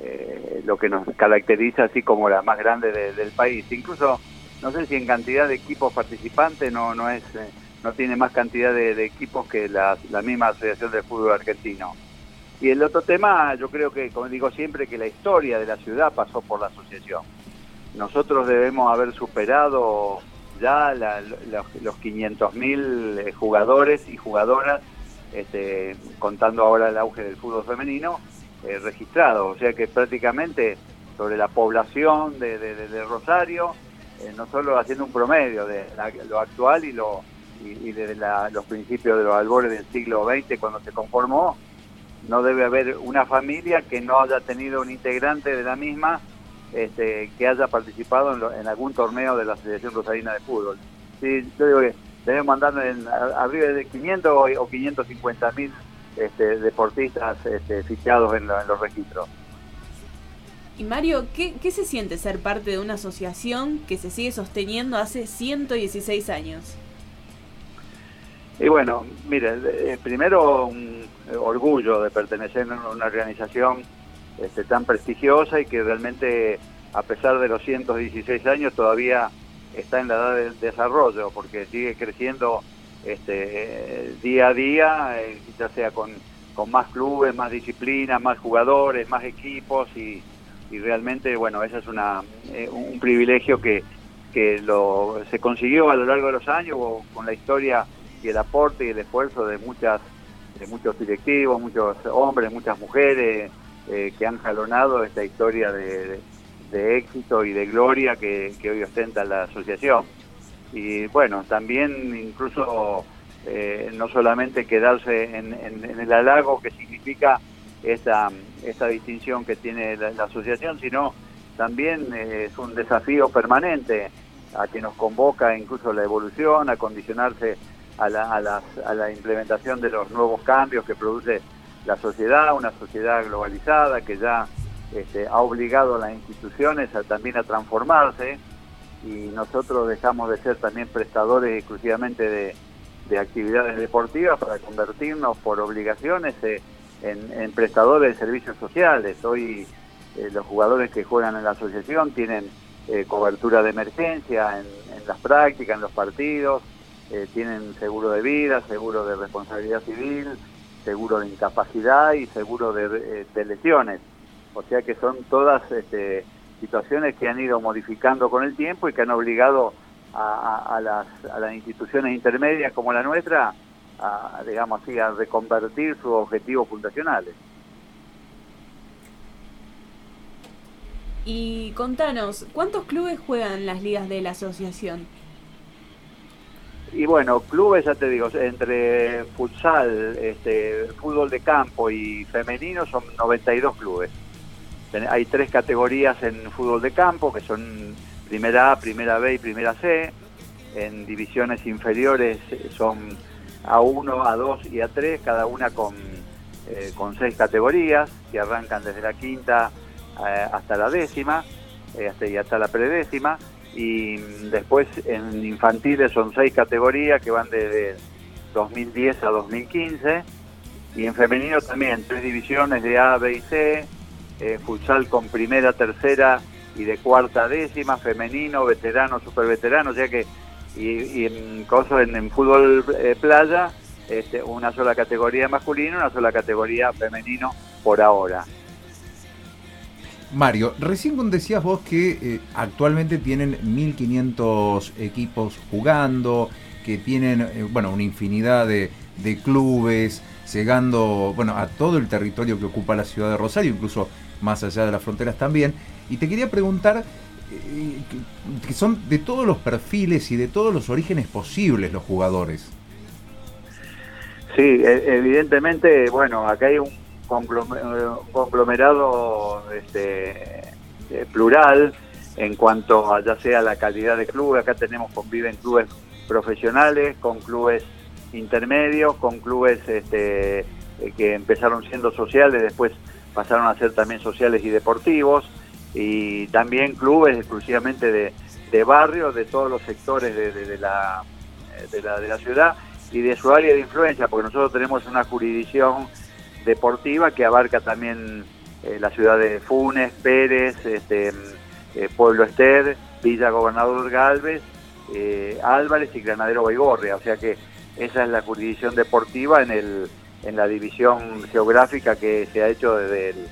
eh, 0.00 0.62
lo 0.64 0.78
que 0.78 0.88
nos 0.88 1.06
caracteriza 1.16 1.84
así 1.84 2.02
como 2.02 2.30
la 2.30 2.40
más 2.40 2.56
grande 2.56 2.92
del 3.12 3.30
país. 3.32 3.70
Incluso 3.70 4.18
no 4.62 4.70
sé 4.70 4.86
si 4.86 4.94
en 4.94 5.06
cantidad 5.06 5.46
de 5.46 5.56
equipos 5.56 5.92
participantes 5.92 6.72
no 6.72 6.94
no 6.94 7.10
es 7.10 7.22
eh, 7.34 7.50
no 7.82 7.92
tiene 7.92 8.16
más 8.16 8.32
cantidad 8.32 8.72
de, 8.72 9.04
equipos 9.04 9.46
que 9.46 9.68
la, 9.68 9.98
la 10.10 10.22
misma 10.22 10.46
Asociación 10.46 10.92
de 10.92 11.02
Fútbol 11.02 11.32
Argentino. 11.32 11.92
Y 12.60 12.70
el 12.70 12.82
otro 12.82 13.02
tema, 13.02 13.54
yo 13.56 13.68
creo 13.68 13.90
que, 13.90 14.10
como 14.10 14.28
digo 14.28 14.50
siempre, 14.50 14.86
que 14.86 14.96
la 14.96 15.06
historia 15.06 15.58
de 15.58 15.66
la 15.66 15.76
ciudad 15.76 16.12
pasó 16.12 16.40
por 16.40 16.60
la 16.60 16.66
asociación 16.66 17.22
nosotros 17.94 18.46
debemos 18.46 18.92
haber 18.92 19.12
superado 19.14 20.18
ya 20.60 20.94
los, 20.94 21.96
500.000 22.00 23.18
eh, 23.18 23.32
jugadores 23.32 24.08
y 24.08 24.16
jugadoras, 24.16 24.82
este, 25.32 25.96
contando 26.18 26.62
ahora 26.62 26.88
el 26.88 26.98
auge 26.98 27.22
del 27.22 27.36
fútbol 27.36 27.64
femenino, 27.64 28.18
eh, 28.64 28.78
registrados. 28.78 29.56
O 29.56 29.58
sea 29.58 29.72
que 29.72 29.88
prácticamente 29.88 30.76
sobre 31.16 31.36
la 31.36 31.48
población 31.48 32.38
de, 32.38 33.04
Rosario, 33.08 33.74
eh, 34.20 34.32
no 34.36 34.46
solo 34.46 34.78
haciendo 34.78 35.04
un 35.04 35.12
promedio 35.12 35.66
de 35.66 35.84
lo 36.28 36.40
actual 36.40 36.84
y, 36.84 36.92
lo, 36.92 37.22
y, 37.64 37.92
de 37.92 38.16
los 38.50 38.64
principios 38.64 39.18
de 39.18 39.24
los 39.24 39.34
albores 39.34 39.70
del 39.70 39.86
siglo 39.86 40.24
XX 40.24 40.58
cuando 40.58 40.80
se 40.80 40.92
conformó, 40.92 41.56
no 42.28 42.42
debe 42.42 42.64
haber 42.64 42.96
una 42.98 43.26
familia 43.26 43.82
que 43.82 44.00
no 44.00 44.20
haya 44.20 44.40
tenido 44.40 44.80
un 44.80 44.90
integrante 44.90 45.54
de 45.54 45.62
la 45.62 45.76
misma 45.76 46.20
este, 46.72 47.30
que 47.38 47.46
haya 47.46 47.68
participado 47.68 48.52
en, 48.52 48.66
algún 48.66 48.92
torneo 48.94 49.36
de 49.36 49.44
la 49.44 49.52
Asociación 49.52 49.94
Rosarina 49.94 50.32
de 50.32 50.40
Fútbol. 50.40 50.76
Sí, 51.20 51.48
yo 51.58 51.66
digo 51.66 51.80
que 51.80 51.94
debemos 52.26 52.46
mandar 52.46 52.86
en, 52.86 53.06
arriba 53.08 53.66
de 53.68 53.84
500 53.84 54.56
o 54.58 54.68
550 54.68 55.52
mil 55.52 55.72
este, 56.16 56.58
deportistas 56.58 57.44
este, 57.46 57.82
fichados 57.84 58.34
en, 58.34 58.46
los 58.46 58.80
registros. 58.80 59.28
Y 60.76 60.82
Mario, 60.82 61.26
¿qué, 61.34 61.70
se 61.70 61.84
siente 61.84 62.18
ser 62.18 62.40
parte 62.40 62.72
de 62.72 62.78
una 62.80 62.94
asociación 62.94 63.78
que 63.86 63.96
se 63.96 64.10
sigue 64.10 64.32
sosteniendo 64.32 64.96
hace 64.96 65.28
116 65.28 66.28
años? 66.30 66.74
Y 68.58 68.68
bueno, 68.68 69.04
mire, 69.28 69.54
eh, 69.64 69.98
primero 70.02 70.66
un 70.66 71.04
orgullo 71.38 72.02
de 72.02 72.10
pertenecer 72.10 72.66
a 72.70 72.90
una 72.90 73.06
organización 73.06 73.82
este, 74.40 74.64
tan 74.64 74.84
prestigiosa 74.84 75.60
y 75.60 75.66
que 75.66 75.82
realmente 75.82 76.58
a 76.92 77.02
pesar 77.02 77.38
de 77.40 77.48
los 77.48 77.62
116 77.62 78.46
años 78.46 78.72
todavía 78.74 79.30
está 79.76 80.00
en 80.00 80.08
la 80.08 80.14
edad 80.14 80.36
de 80.36 80.50
desarrollo 80.66 81.30
porque 81.30 81.66
sigue 81.66 81.96
creciendo 81.96 82.62
este, 83.04 84.14
día 84.22 84.48
a 84.48 84.54
día, 84.54 85.20
eh, 85.20 85.38
ya 85.58 85.68
sea 85.68 85.90
con, 85.90 86.12
con 86.54 86.70
más 86.70 86.86
clubes, 86.88 87.34
más 87.34 87.50
disciplinas, 87.50 88.20
más 88.22 88.38
jugadores, 88.38 89.08
más 89.08 89.24
equipos 89.24 89.88
y, 89.96 90.22
y 90.70 90.78
realmente, 90.78 91.36
bueno, 91.36 91.62
ese 91.62 91.78
es 91.78 91.86
una, 91.86 92.22
eh, 92.52 92.68
un 92.70 92.98
privilegio 93.00 93.60
que, 93.60 93.82
que 94.32 94.60
lo, 94.60 95.20
se 95.30 95.38
consiguió 95.38 95.90
a 95.90 95.96
lo 95.96 96.06
largo 96.06 96.28
de 96.28 96.32
los 96.34 96.48
años 96.48 96.78
con 97.12 97.26
la 97.26 97.32
historia 97.32 97.84
y 98.24 98.28
el 98.30 98.38
aporte 98.38 98.86
y 98.86 98.88
el 98.88 98.98
esfuerzo 98.98 99.46
de 99.46 99.58
muchas 99.58 100.00
de 100.58 100.66
muchos 100.68 100.98
directivos, 100.98 101.60
muchos 101.60 101.96
hombres, 102.06 102.52
muchas 102.52 102.78
mujeres, 102.78 103.50
eh, 103.90 104.12
que 104.16 104.26
han 104.26 104.38
jalonado 104.38 105.04
esta 105.04 105.24
historia 105.24 105.72
de, 105.72 106.20
éxito 106.72 107.44
y 107.44 107.52
de 107.52 107.66
gloria 107.66 108.16
que, 108.16 108.52
hoy 108.64 108.82
ostenta 108.82 109.24
la 109.24 109.44
asociación. 109.44 110.04
Y 110.72 111.06
bueno, 111.06 111.44
también 111.48 112.16
incluso 112.16 113.04
eh, 113.46 113.90
no 113.94 114.08
solamente 114.08 114.64
quedarse 114.64 115.36
en, 115.36 115.54
el 115.54 116.12
halago 116.12 116.60
que 116.60 116.72
significa 116.72 117.40
esta, 117.84 118.28
esta 118.64 118.88
distinción 118.88 119.44
que 119.44 119.54
tiene 119.54 119.96
la, 119.96 120.24
asociación, 120.24 120.80
sino 120.80 121.14
también 121.56 122.12
eh, 122.12 122.46
es 122.46 122.58
un 122.58 122.74
desafío 122.74 123.28
permanente 123.28 124.10
a 124.56 124.66
que 124.66 124.80
nos 124.80 124.94
convoca 124.94 125.56
incluso 125.56 125.92
la 125.92 126.02
evolución, 126.02 126.70
a 126.70 126.76
condicionarse 126.76 127.56
a 127.98 128.08
la, 128.08 128.22
a, 128.32 128.62
a 128.86 128.94
la 128.94 129.10
implementación 129.10 129.80
de 129.80 129.90
los 129.90 130.10
nuevos 130.10 130.42
cambios 130.42 130.84
que 130.84 130.94
produce 130.94 131.40
la 131.86 131.96
sociedad, 131.96 132.54
una 132.56 132.72
sociedad 132.72 133.24
globalizada 133.24 134.00
que 134.00 134.16
ya 134.16 134.46
este, 134.94 135.26
ha 135.26 135.38
obligado 135.38 135.96
a 135.96 135.98
las 135.98 136.12
instituciones 136.12 136.94
a, 136.94 137.02
también 137.02 137.36
a 137.36 137.42
transformarse 137.42 138.38
y 139.04 139.28
nosotros 139.34 139.88
dejamos 139.88 140.30
de 140.30 140.38
ser 140.38 140.56
también 140.56 140.88
prestadores 140.88 141.58
exclusivamente 141.58 142.28
de, 142.28 142.54
actividades 143.18 143.76
deportivas 143.76 144.40
para 144.40 144.58
convertirnos 144.58 145.36
por 145.36 145.60
obligaciones 145.60 146.34
eh, 146.42 146.60
en, 147.02 147.52
prestadores 147.52 148.14
de 148.14 148.18
servicios 148.18 148.56
sociales. 148.56 149.22
Hoy 149.24 149.68
eh, 150.16 150.30
los 150.32 150.44
jugadores 150.46 150.90
que 150.90 151.04
juegan 151.04 151.36
en 151.36 151.44
la 151.44 151.50
asociación 151.50 152.12
tienen 152.12 152.50
eh, 152.88 153.04
cobertura 153.06 153.62
de 153.62 153.70
emergencia 153.70 154.58
en, 154.58 154.66
las 155.06 155.18
prácticas, 155.18 155.76
en 155.76 155.82
los 155.82 155.92
partidos, 155.92 156.62
tienen 157.32 157.74
seguro 157.74 158.10
de 158.10 158.22
vida, 158.22 158.60
seguro 158.62 159.06
de 159.06 159.16
responsabilidad 159.16 159.82
civil, 159.82 160.28
seguro 160.84 161.20
de 161.20 161.28
incapacidad 161.28 162.12
y 162.12 162.26
seguro 162.26 162.72
de, 162.72 163.24
de 163.24 163.44
lesiones. 163.44 164.00
O 164.54 164.62
sea 164.62 164.82
que 164.82 164.94
son 164.94 165.24
todas 165.24 165.70
este, 165.72 166.24
situaciones 166.60 167.16
que 167.16 167.28
han 167.28 167.40
ido 167.40 167.60
modificando 167.60 168.30
con 168.30 168.44
el 168.44 168.56
tiempo 168.56 168.88
y 168.88 168.92
que 168.92 169.02
han 169.02 169.10
obligado 169.10 169.74
a, 170.14 170.80
las, 170.80 171.06
a 171.32 171.40
las, 171.40 171.52
instituciones 171.54 172.14
intermedias 172.14 172.72
como 172.72 172.92
la 172.92 173.02
nuestra 173.02 173.52
a, 173.98 174.42
digamos 174.46 174.82
así, 174.82 174.96
a 174.98 175.10
reconvertir 175.10 175.96
sus 175.96 176.12
objetivos 176.12 176.68
fundacionales. 176.68 177.34
Y 181.24 181.72
contanos, 181.72 182.46
¿cuántos 182.52 182.84
clubes 182.84 183.18
juegan 183.18 183.66
las 183.66 183.82
ligas 183.82 184.08
de 184.08 184.20
la 184.20 184.30
asociación? 184.30 185.06
Y 186.94 187.06
bueno, 187.06 187.40
clubes, 187.40 187.84
ya 187.84 187.96
te 187.96 188.08
digo, 188.08 188.28
entre 188.32 189.24
futsal, 189.36 190.16
este, 190.16 190.86
fútbol 191.00 191.28
de 191.28 191.40
campo 191.40 191.90
y 191.90 192.24
femenino 192.26 192.86
son 192.86 193.02
92 193.18 193.76
clubes. 193.76 194.10
Hay 195.08 195.24
tres 195.24 195.50
categorías 195.50 196.22
en 196.22 196.52
fútbol 196.52 196.80
de 196.80 196.92
campo, 196.92 197.32
que 197.32 197.40
son 197.40 197.96
primera 198.28 198.70
A, 198.70 198.78
primera 198.78 199.18
B 199.18 199.34
y 199.34 199.38
primera 199.38 199.74
C. 199.74 200.12
En 200.76 201.04
divisiones 201.04 201.66
inferiores 201.66 202.38
eh, 202.52 202.70
son 202.76 203.10
A1, 203.64 204.04
A2 204.04 204.66
y 204.66 204.76
A3, 204.76 205.20
cada 205.24 205.46
una 205.46 205.70
con, 205.70 205.96
eh, 206.68 206.92
con 206.94 207.18
seis 207.18 207.34
categorías, 207.34 208.08
que 208.30 208.38
arrancan 208.38 208.84
desde 208.84 209.00
la 209.00 209.14
quinta 209.14 209.72
eh, 210.24 210.46
hasta 210.52 210.76
la 210.76 210.90
décima, 210.90 211.44
hasta, 212.08 212.26
y 212.26 212.36
hasta 212.36 212.56
la 212.56 212.68
predécima. 212.68 213.36
Y 213.74 214.16
después 214.50 214.86
en 215.04 215.44
infantiles 215.44 216.12
son 216.12 216.32
seis 216.34 216.52
categorías 216.54 217.20
que 217.20 217.30
van 217.30 217.50
desde 217.50 217.96
2010 218.52 219.22
a 219.22 219.30
2015. 219.30 220.22
Y 220.96 221.06
en 221.06 221.14
femenino 221.14 221.60
también, 221.60 222.04
tres 222.06 222.22
divisiones 222.22 222.82
de 222.82 222.98
A, 222.98 223.18
B 223.18 223.34
y 223.34 223.40
C, 223.40 223.84
eh, 224.40 224.58
futsal 224.64 225.08
con 225.08 225.28
primera, 225.28 225.72
tercera 225.72 226.40
y 226.76 226.84
de 226.84 226.98
cuarta 226.98 227.48
décima, 227.48 227.96
femenino, 227.96 228.64
veterano, 228.64 229.20
super 229.20 229.46
veterano, 229.46 229.90
o 229.90 229.94
sea 229.94 230.08
que, 230.08 230.26
y, 230.76 231.24
en, 231.26 231.64
cosas, 231.64 232.08
en, 232.08 232.30
fútbol 232.30 232.84
eh, 232.98 233.16
playa, 233.20 233.70
este, 234.08 234.42
una 234.42 234.72
sola 234.72 234.94
categoría 234.94 235.48
masculino, 235.48 235.98
una 235.98 236.10
sola 236.10 236.32
categoría 236.32 236.92
femenino 236.92 237.52
por 237.82 238.00
ahora. 238.00 238.44
Mario, 240.32 240.74
recién 240.78 241.30
decías 241.30 241.62
vos 241.62 241.80
que 241.80 242.18
eh, 242.20 242.40
actualmente 242.54 243.18
tienen 243.18 243.58
1.500 243.62 244.92
equipos 244.98 245.58
jugando, 245.70 246.50
que 246.84 246.98
tienen 246.98 247.48
bueno, 247.72 247.90
una 247.90 248.02
infinidad 248.02 248.66
de, 248.66 248.90
de 249.22 249.38
clubes, 249.38 250.22
llegando 250.52 251.32
bueno, 251.34 251.56
a 251.56 251.66
todo 251.66 251.98
el 251.98 252.08
territorio 252.08 252.58
que 252.58 252.66
ocupa 252.66 252.94
la 252.94 253.04
ciudad 253.04 253.30
de 253.30 253.36
Rosario, 253.36 253.72
incluso 253.72 254.08
más 254.40 254.62
allá 254.62 254.86
de 254.86 254.92
las 254.92 255.02
fronteras 255.02 255.36
también. 255.36 255.74
Y 256.10 256.16
te 256.16 256.28
quería 256.28 256.50
preguntar, 256.50 257.04
eh, 257.52 257.98
que 258.66 258.72
son 258.72 259.08
de 259.08 259.18
todos 259.18 259.46
los 259.46 259.58
perfiles 259.58 260.30
y 260.30 260.36
de 260.36 260.48
todos 260.48 260.72
los 260.74 260.90
orígenes 260.90 261.26
posibles 261.26 261.92
los 261.92 262.02
jugadores. 262.02 262.70
Sí, 264.56 264.62
e, 264.62 265.16
evidentemente, 265.16 266.10
bueno, 266.10 266.46
acá 266.46 266.66
hay 266.66 266.78
un 266.78 266.90
conglomerado 267.26 269.64
este, 269.72 270.60
eh, 271.10 271.26
plural 271.32 271.94
en 272.36 272.56
cuanto 272.56 273.14
a 273.14 273.20
ya 273.20 273.36
sea 273.36 273.62
la 273.62 273.76
calidad 273.76 274.16
de 274.16 274.26
clubes, 274.26 274.62
acá 274.62 274.74
tenemos, 274.74 275.12
conviven 275.12 275.56
clubes 275.56 275.88
profesionales, 276.26 277.16
con 277.20 277.40
clubes 277.40 277.84
intermedios, 278.32 279.16
con 279.16 279.40
clubes 279.40 279.86
este, 279.88 280.60
eh, 280.60 280.66
que 281.16 281.34
empezaron 281.34 281.84
siendo 281.84 282.10
sociales, 282.10 282.62
después 282.62 282.92
pasaron 283.32 283.66
a 283.66 283.74
ser 283.74 283.92
también 283.92 284.20
sociales 284.20 284.64
y 284.64 284.70
deportivos, 284.70 285.48
y 285.94 286.48
también 286.48 286.94
clubes 286.94 287.36
exclusivamente 287.36 288.10
de, 288.10 288.32
de 288.72 288.84
barrios, 288.84 289.34
de 289.34 289.44
todos 289.44 289.70
los 289.70 289.82
sectores 289.82 290.34
de, 290.34 290.78
la, 290.78 291.22
de, 291.92 292.02
la, 292.02 292.18
de 292.18 292.28
la 292.28 292.38
ciudad 292.38 292.74
y 293.12 293.20
de 293.20 293.36
su 293.36 293.52
área 293.52 293.72
de 293.72 293.80
influencia, 293.80 294.26
porque 294.26 294.46
nosotros 294.46 294.72
tenemos 294.72 295.06
una 295.06 295.22
jurisdicción 295.22 296.08
deportiva 296.64 297.30
que 297.30 297.44
abarca 297.44 297.80
también 297.80 298.44
eh, 298.82 298.98
la 299.00 299.10
ciudad 299.10 299.38
de 299.38 299.60
Funes, 299.60 300.12
Pérez, 300.22 300.84
este, 300.84 301.32
eh, 301.94 302.08
Pueblo 302.16 302.44
Ester, 302.44 302.96
Villa 303.22 303.50
Gobernador 303.50 304.10
Galvez, 304.10 304.62
eh, 305.14 305.58
Álvarez 305.62 306.10
y 306.14 306.20
Granadero 306.20 306.64
Baigorria, 306.64 307.16
o 307.16 307.20
sea 307.20 307.36
que 307.36 307.56
esa 307.96 308.24
es 308.24 308.28
la 308.28 308.42
jurisdicción 308.42 308.94
deportiva 308.94 309.62
en 309.62 309.70
el 309.70 310.08
en 310.44 310.56
la 310.56 310.66
división 310.66 311.42
geográfica 311.50 312.16
que 312.16 312.46
se 312.52 312.62
ha 312.62 312.68
hecho 312.68 312.96
desde 312.96 313.30
el 313.30 313.46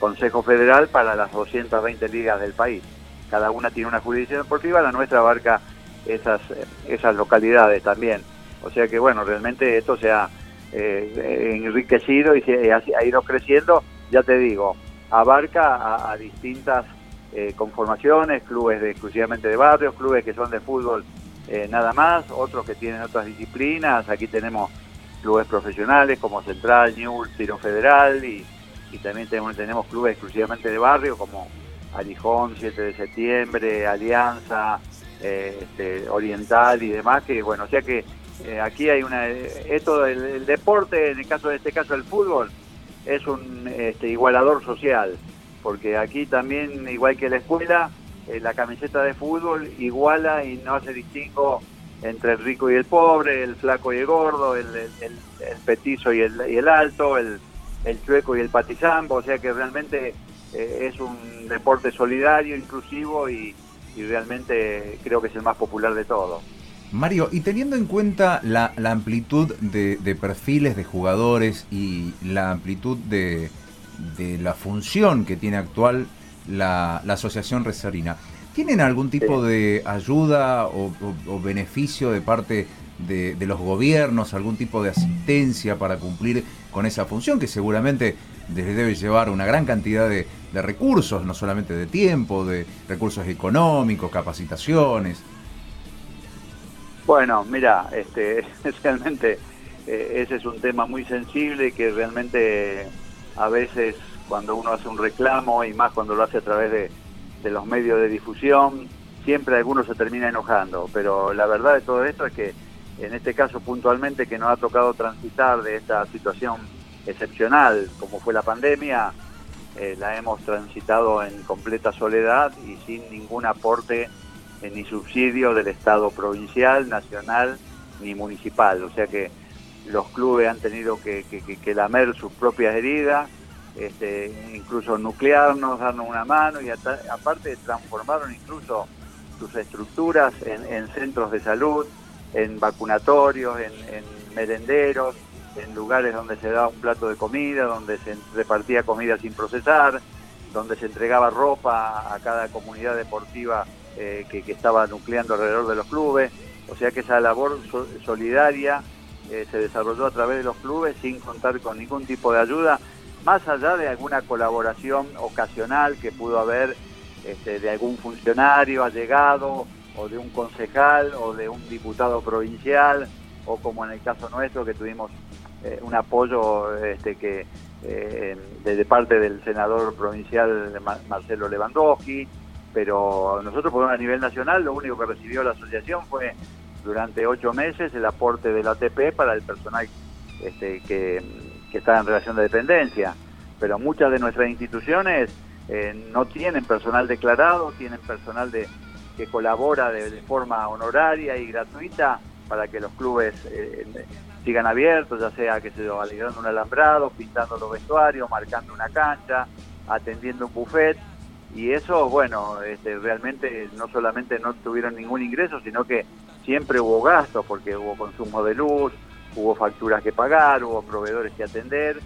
Consejo 0.00 0.42
Federal 0.42 0.88
para 0.88 1.14
las 1.14 1.30
220 1.32 2.08
ligas 2.08 2.40
del 2.40 2.52
país. 2.52 2.82
Cada 3.30 3.50
una 3.50 3.70
tiene 3.70 3.88
una 3.88 4.00
jurisdicción 4.00 4.42
deportiva, 4.42 4.82
la 4.82 4.90
nuestra 4.90 5.20
abarca 5.20 5.60
esas, 6.04 6.40
esas 6.88 7.14
localidades 7.14 7.82
también. 7.82 8.22
O 8.62 8.70
sea 8.70 8.88
que 8.88 8.98
bueno, 8.98 9.24
realmente 9.24 9.78
esto 9.78 9.96
se 9.96 10.10
ha 10.10 10.28
eh, 10.72 11.60
enriquecido 11.62 12.34
y 12.34 12.42
se 12.42 12.72
ha, 12.72 13.04
ido 13.04 13.22
creciendo, 13.22 13.82
ya 14.10 14.22
te 14.22 14.38
digo, 14.38 14.76
abarca 15.10 16.10
a, 16.10 16.16
distintas 16.16 16.86
eh, 17.32 17.52
conformaciones, 17.56 18.42
clubes 18.44 18.80
de, 18.80 18.90
exclusivamente 18.90 19.48
de 19.48 19.56
barrios, 19.56 19.94
clubes 19.94 20.24
que 20.24 20.32
son 20.32 20.50
de 20.50 20.60
fútbol 20.60 21.04
eh, 21.48 21.66
nada 21.70 21.92
más, 21.92 22.24
otros 22.30 22.64
que 22.64 22.74
tienen 22.74 23.02
otras 23.02 23.26
disciplinas, 23.26 24.08
aquí 24.08 24.26
tenemos 24.26 24.70
clubes 25.22 25.46
profesionales 25.46 26.18
como 26.18 26.42
Central, 26.42 26.94
Newell, 26.96 27.30
Tiro 27.36 27.58
Federal 27.58 28.24
y, 28.24 28.44
también 29.02 29.26
tenemos, 29.26 29.56
tenemos 29.56 29.86
clubes 29.86 30.12
exclusivamente 30.12 30.70
de 30.70 30.76
barrio 30.76 31.16
como 31.16 31.48
Alijón, 31.94 32.54
7 32.58 32.82
de 32.82 32.94
septiembre, 32.94 33.86
Alianza, 33.86 34.78
eh, 35.22 35.58
este, 35.62 36.08
Oriental 36.10 36.82
y 36.82 36.90
demás, 36.90 37.22
que 37.24 37.42
bueno, 37.42 37.64
o 37.64 37.68
sea 37.68 37.80
que 37.80 38.04
eh, 38.44 38.60
aquí 38.60 38.88
hay 38.88 39.02
una, 39.02 39.28
esto 39.28 40.02
del 40.02 40.46
deporte, 40.46 41.10
en 41.10 41.18
el 41.18 41.26
caso 41.26 41.48
de 41.48 41.56
este 41.56 41.72
caso 41.72 41.94
el 41.94 42.04
fútbol, 42.04 42.50
es 43.06 43.26
un 43.26 43.68
este, 43.68 44.08
igualador 44.08 44.64
social, 44.64 45.16
porque 45.62 45.96
aquí 45.96 46.26
también, 46.26 46.88
igual 46.88 47.16
que 47.16 47.28
la 47.28 47.36
escuela, 47.36 47.90
eh, 48.28 48.40
la 48.40 48.54
camiseta 48.54 49.02
de 49.02 49.14
fútbol 49.14 49.68
iguala 49.78 50.44
y 50.44 50.56
no 50.58 50.74
hace 50.74 50.92
distingo 50.92 51.60
entre 52.02 52.32
el 52.32 52.38
rico 52.38 52.70
y 52.70 52.74
el 52.74 52.84
pobre, 52.84 53.42
el 53.42 53.56
flaco 53.56 53.92
y 53.92 53.98
el 53.98 54.06
gordo, 54.06 54.56
el, 54.56 54.66
petizo 55.64 56.12
y 56.12 56.20
el, 56.20 56.42
y 56.48 56.56
el 56.56 56.68
alto, 56.68 57.16
el, 57.16 57.40
chueco 58.04 58.36
y 58.36 58.40
el 58.40 58.48
patizambo, 58.48 59.16
o 59.16 59.22
sea 59.22 59.38
que 59.38 59.52
realmente 59.52 60.14
eh, 60.52 60.88
es 60.92 61.00
un 61.00 61.48
deporte 61.48 61.90
solidario, 61.90 62.56
inclusivo 62.56 63.28
y, 63.28 63.54
realmente 63.94 64.98
creo 65.04 65.20
que 65.20 65.28
es 65.28 65.36
el 65.36 65.42
más 65.42 65.56
popular 65.56 65.92
de 65.92 66.06
todos. 66.06 66.42
Mario, 66.92 67.28
y 67.32 67.40
teniendo 67.40 67.76
en 67.76 67.86
cuenta 67.86 68.40
la, 68.42 68.72
amplitud 68.84 69.54
de, 69.60 70.16
perfiles 70.20 70.76
de 70.76 70.84
jugadores 70.84 71.66
y 71.70 72.12
la 72.22 72.52
amplitud 72.52 72.98
de, 72.98 73.50
la 74.40 74.54
función 74.54 75.24
que 75.24 75.36
tiene 75.36 75.56
actual 75.56 76.06
la, 76.48 77.02
la 77.04 77.14
Asociación 77.14 77.64
Resarina, 77.64 78.16
¿Tienen 78.54 78.82
algún 78.82 79.08
tipo 79.08 79.42
de 79.42 79.82
ayuda 79.86 80.66
o, 80.66 81.40
beneficio 81.42 82.10
de 82.10 82.20
parte 82.20 82.66
de, 82.98 83.34
los 83.46 83.58
gobiernos, 83.58 84.34
algún 84.34 84.56
tipo 84.56 84.82
de 84.82 84.90
asistencia 84.90 85.78
para 85.78 85.96
cumplir 85.96 86.44
con 86.70 86.84
esa 86.84 87.06
función 87.06 87.38
que 87.38 87.46
seguramente 87.46 88.14
les 88.54 88.76
debe 88.76 88.94
llevar 88.94 89.30
una 89.30 89.46
gran 89.46 89.64
cantidad 89.64 90.08
de, 90.08 90.26
recursos, 90.52 91.24
no 91.24 91.32
solamente 91.32 91.72
de 91.72 91.86
tiempo, 91.86 92.44
de 92.44 92.66
recursos 92.88 93.26
económicos, 93.26 94.10
capacitaciones? 94.10 95.22
Bueno, 97.06 97.44
mira, 97.44 97.88
este, 97.92 98.44
realmente 98.82 99.38
eh, 99.86 100.22
ese 100.24 100.36
es 100.36 100.44
un 100.44 100.60
tema 100.60 100.86
muy 100.86 101.04
sensible 101.04 101.72
que 101.72 101.90
realmente 101.90 102.86
a 103.36 103.48
veces 103.48 103.96
cuando 104.28 104.54
uno 104.56 104.72
hace 104.72 104.88
un 104.88 104.98
reclamo 104.98 105.64
y 105.64 105.74
más 105.74 105.92
cuando 105.92 106.14
lo 106.14 106.22
hace 106.22 106.38
a 106.38 106.42
través 106.42 106.70
de 106.70 106.90
de 107.42 107.50
los 107.50 107.66
medios 107.66 108.00
de 108.00 108.08
difusión, 108.08 108.88
siempre 109.24 109.56
algunos 109.56 109.86
se 109.86 109.94
termina 109.94 110.28
enojando, 110.28 110.88
pero 110.92 111.32
la 111.32 111.46
verdad 111.46 111.74
de 111.74 111.80
todo 111.80 112.04
esto 112.04 112.26
es 112.26 112.32
que 112.32 112.54
en 112.98 113.14
este 113.14 113.34
caso 113.34 113.60
puntualmente 113.60 114.26
que 114.26 114.38
nos 114.38 114.50
ha 114.50 114.56
tocado 114.56 114.94
transitar 114.94 115.62
de 115.62 115.76
esta 115.76 116.06
situación 116.06 116.56
excepcional 117.06 117.88
como 117.98 118.20
fue 118.20 118.32
la 118.32 118.42
pandemia, 118.42 119.12
eh, 119.76 119.96
la 119.98 120.16
hemos 120.16 120.40
transitado 120.42 121.22
en 121.22 121.42
completa 121.42 121.92
soledad 121.92 122.52
y 122.64 122.76
sin 122.86 123.10
ningún 123.10 123.46
aporte 123.46 124.08
ni 124.70 124.84
subsidio 124.84 125.54
del 125.54 125.68
Estado 125.68 126.10
provincial, 126.10 126.88
nacional 126.88 127.58
ni 128.00 128.14
municipal. 128.14 128.82
O 128.84 128.90
sea 128.90 129.06
que 129.06 129.30
los 129.86 130.06
clubes 130.08 130.48
han 130.48 130.58
tenido 130.58 131.00
que, 131.00 131.24
lamer 131.74 132.14
sus 132.14 132.32
propias 132.32 132.74
heridas, 132.74 133.28
este, 133.76 134.32
incluso 134.54 134.98
nuclearnos, 134.98 135.80
darnos 135.80 136.08
una 136.08 136.24
mano 136.24 136.60
y 136.60 136.70
aparte 136.70 137.56
transformaron 137.56 138.32
incluso 138.32 138.86
sus 139.38 139.54
estructuras 139.56 140.34
en, 140.44 140.88
centros 140.88 141.32
de 141.32 141.40
salud, 141.40 141.86
en 142.34 142.60
vacunatorios, 142.60 143.58
en, 143.60 144.04
merenderos, 144.34 145.16
en 145.56 145.74
lugares 145.74 146.14
donde 146.14 146.36
se 146.36 146.50
daba 146.50 146.68
un 146.68 146.80
plato 146.80 147.08
de 147.08 147.16
comida, 147.16 147.64
donde 147.64 147.98
se 147.98 148.16
repartía 148.34 148.82
comida 148.82 149.18
sin 149.18 149.34
procesar, 149.34 150.00
donde 150.52 150.76
se 150.76 150.86
entregaba 150.86 151.30
ropa 151.30 152.14
a 152.14 152.18
cada 152.20 152.48
comunidad 152.48 152.96
deportiva 152.96 153.66
eh, 153.96 154.24
que, 154.30 154.42
estaba 154.50 154.86
nucleando 154.86 155.34
alrededor 155.34 155.68
de 155.68 155.76
los 155.76 155.86
clubes. 155.86 156.32
O 156.68 156.76
sea 156.76 156.90
que 156.90 157.00
esa 157.00 157.20
labor 157.20 157.58
solidaria 158.04 158.82
eh, 159.30 159.46
se 159.50 159.58
desarrolló 159.58 160.06
a 160.06 160.10
través 160.10 160.38
de 160.38 160.44
los 160.44 160.56
clubes 160.56 160.96
sin 161.02 161.18
contar 161.20 161.60
con 161.60 161.78
ningún 161.78 162.06
tipo 162.06 162.32
de 162.32 162.40
ayuda, 162.40 162.78
más 163.24 163.46
allá 163.48 163.76
de 163.76 163.88
alguna 163.88 164.22
colaboración 164.22 165.06
ocasional 165.18 165.96
que 165.96 166.12
pudo 166.12 166.38
haber 166.38 166.76
este, 167.24 167.60
de 167.60 167.70
algún 167.70 167.96
funcionario 167.98 168.84
allegado 168.84 169.66
o 169.96 170.08
de 170.08 170.18
un 170.18 170.30
concejal 170.30 171.12
o 171.14 171.34
de 171.34 171.48
un 171.48 171.68
diputado 171.68 172.20
provincial 172.20 173.08
o 173.46 173.56
como 173.56 173.84
en 173.84 173.92
el 173.92 174.00
caso 174.00 174.28
nuestro 174.30 174.64
que 174.64 174.74
tuvimos 174.74 175.10
eh, 175.64 175.78
un 175.82 175.94
apoyo 175.94 176.76
este, 176.84 177.14
que 177.16 177.46
eh, 177.84 178.36
parte 178.88 179.18
del 179.18 179.42
senador 179.44 179.94
provincial 179.94 180.72
Marcelo 181.08 181.48
Lewandowski, 181.48 182.26
pero 182.72 183.40
nosotros 183.42 183.72
por 183.72 183.90
a 183.90 183.96
nivel 183.96 184.20
nacional 184.20 184.64
lo 184.64 184.72
único 184.72 184.98
que 184.98 185.06
recibió 185.06 185.42
la 185.42 185.52
asociación 185.52 186.04
fue 186.06 186.34
durante 186.84 187.26
ocho 187.26 187.52
meses 187.52 187.94
el 187.94 188.04
aporte 188.04 188.52
del 188.52 188.66
ATP 188.66 189.14
para 189.14 189.34
el 189.34 189.42
personal 189.42 189.88
este, 190.42 190.80
que, 190.80 191.22
está 191.72 191.98
en 191.98 192.06
relación 192.06 192.36
de 192.36 192.42
dependencia, 192.42 193.14
pero 193.58 193.78
muchas 193.78 194.10
de 194.12 194.18
nuestras 194.18 194.50
instituciones 194.50 195.30
eh, 195.68 196.10
no 196.12 196.26
tienen 196.26 196.64
personal 196.64 197.08
declarado, 197.08 197.72
tienen 197.78 197.98
personal 198.00 198.50
de, 198.50 198.68
que 199.16 199.26
colabora 199.26 199.90
de, 199.90 200.20
forma 200.22 200.68
honoraria 200.68 201.36
y 201.36 201.46
gratuita 201.46 202.20
para 202.46 202.68
que 202.68 202.78
los 202.78 202.92
clubes 202.92 203.34
eh, 203.46 203.86
sigan 204.44 204.66
abiertos, 204.66 205.20
ya 205.20 205.30
sea 205.30 205.60
que 205.60 205.70
se 205.70 205.88
alegrando 205.88 206.40
un 206.40 206.46
alambrado, 206.46 207.10
pintando 207.10 207.56
los 207.56 207.70
vestuarios, 207.70 208.28
marcando 208.28 208.74
una 208.74 208.88
cancha, 208.88 209.46
atendiendo 209.88 210.46
un 210.46 210.52
buffet. 210.52 210.98
Y 211.54 211.72
eso, 211.72 212.08
bueno, 212.08 212.62
este, 212.62 212.98
realmente 212.98 213.68
no 213.76 213.88
solamente 213.88 214.38
no 214.38 214.54
tuvieron 214.54 214.96
ningún 214.96 215.22
ingreso, 215.22 215.60
sino 215.60 215.84
que 215.84 216.06
siempre 216.44 216.80
hubo 216.80 217.02
gastos, 217.02 217.44
porque 217.46 217.76
hubo 217.76 217.96
consumo 217.96 218.42
de 218.42 218.54
luz, 218.54 218.92
hubo 219.36 219.54
facturas 219.54 220.02
que 220.02 220.12
pagar, 220.12 220.64
hubo 220.64 220.82
proveedores 220.82 221.32
que 221.34 221.44
atender 221.44 222.00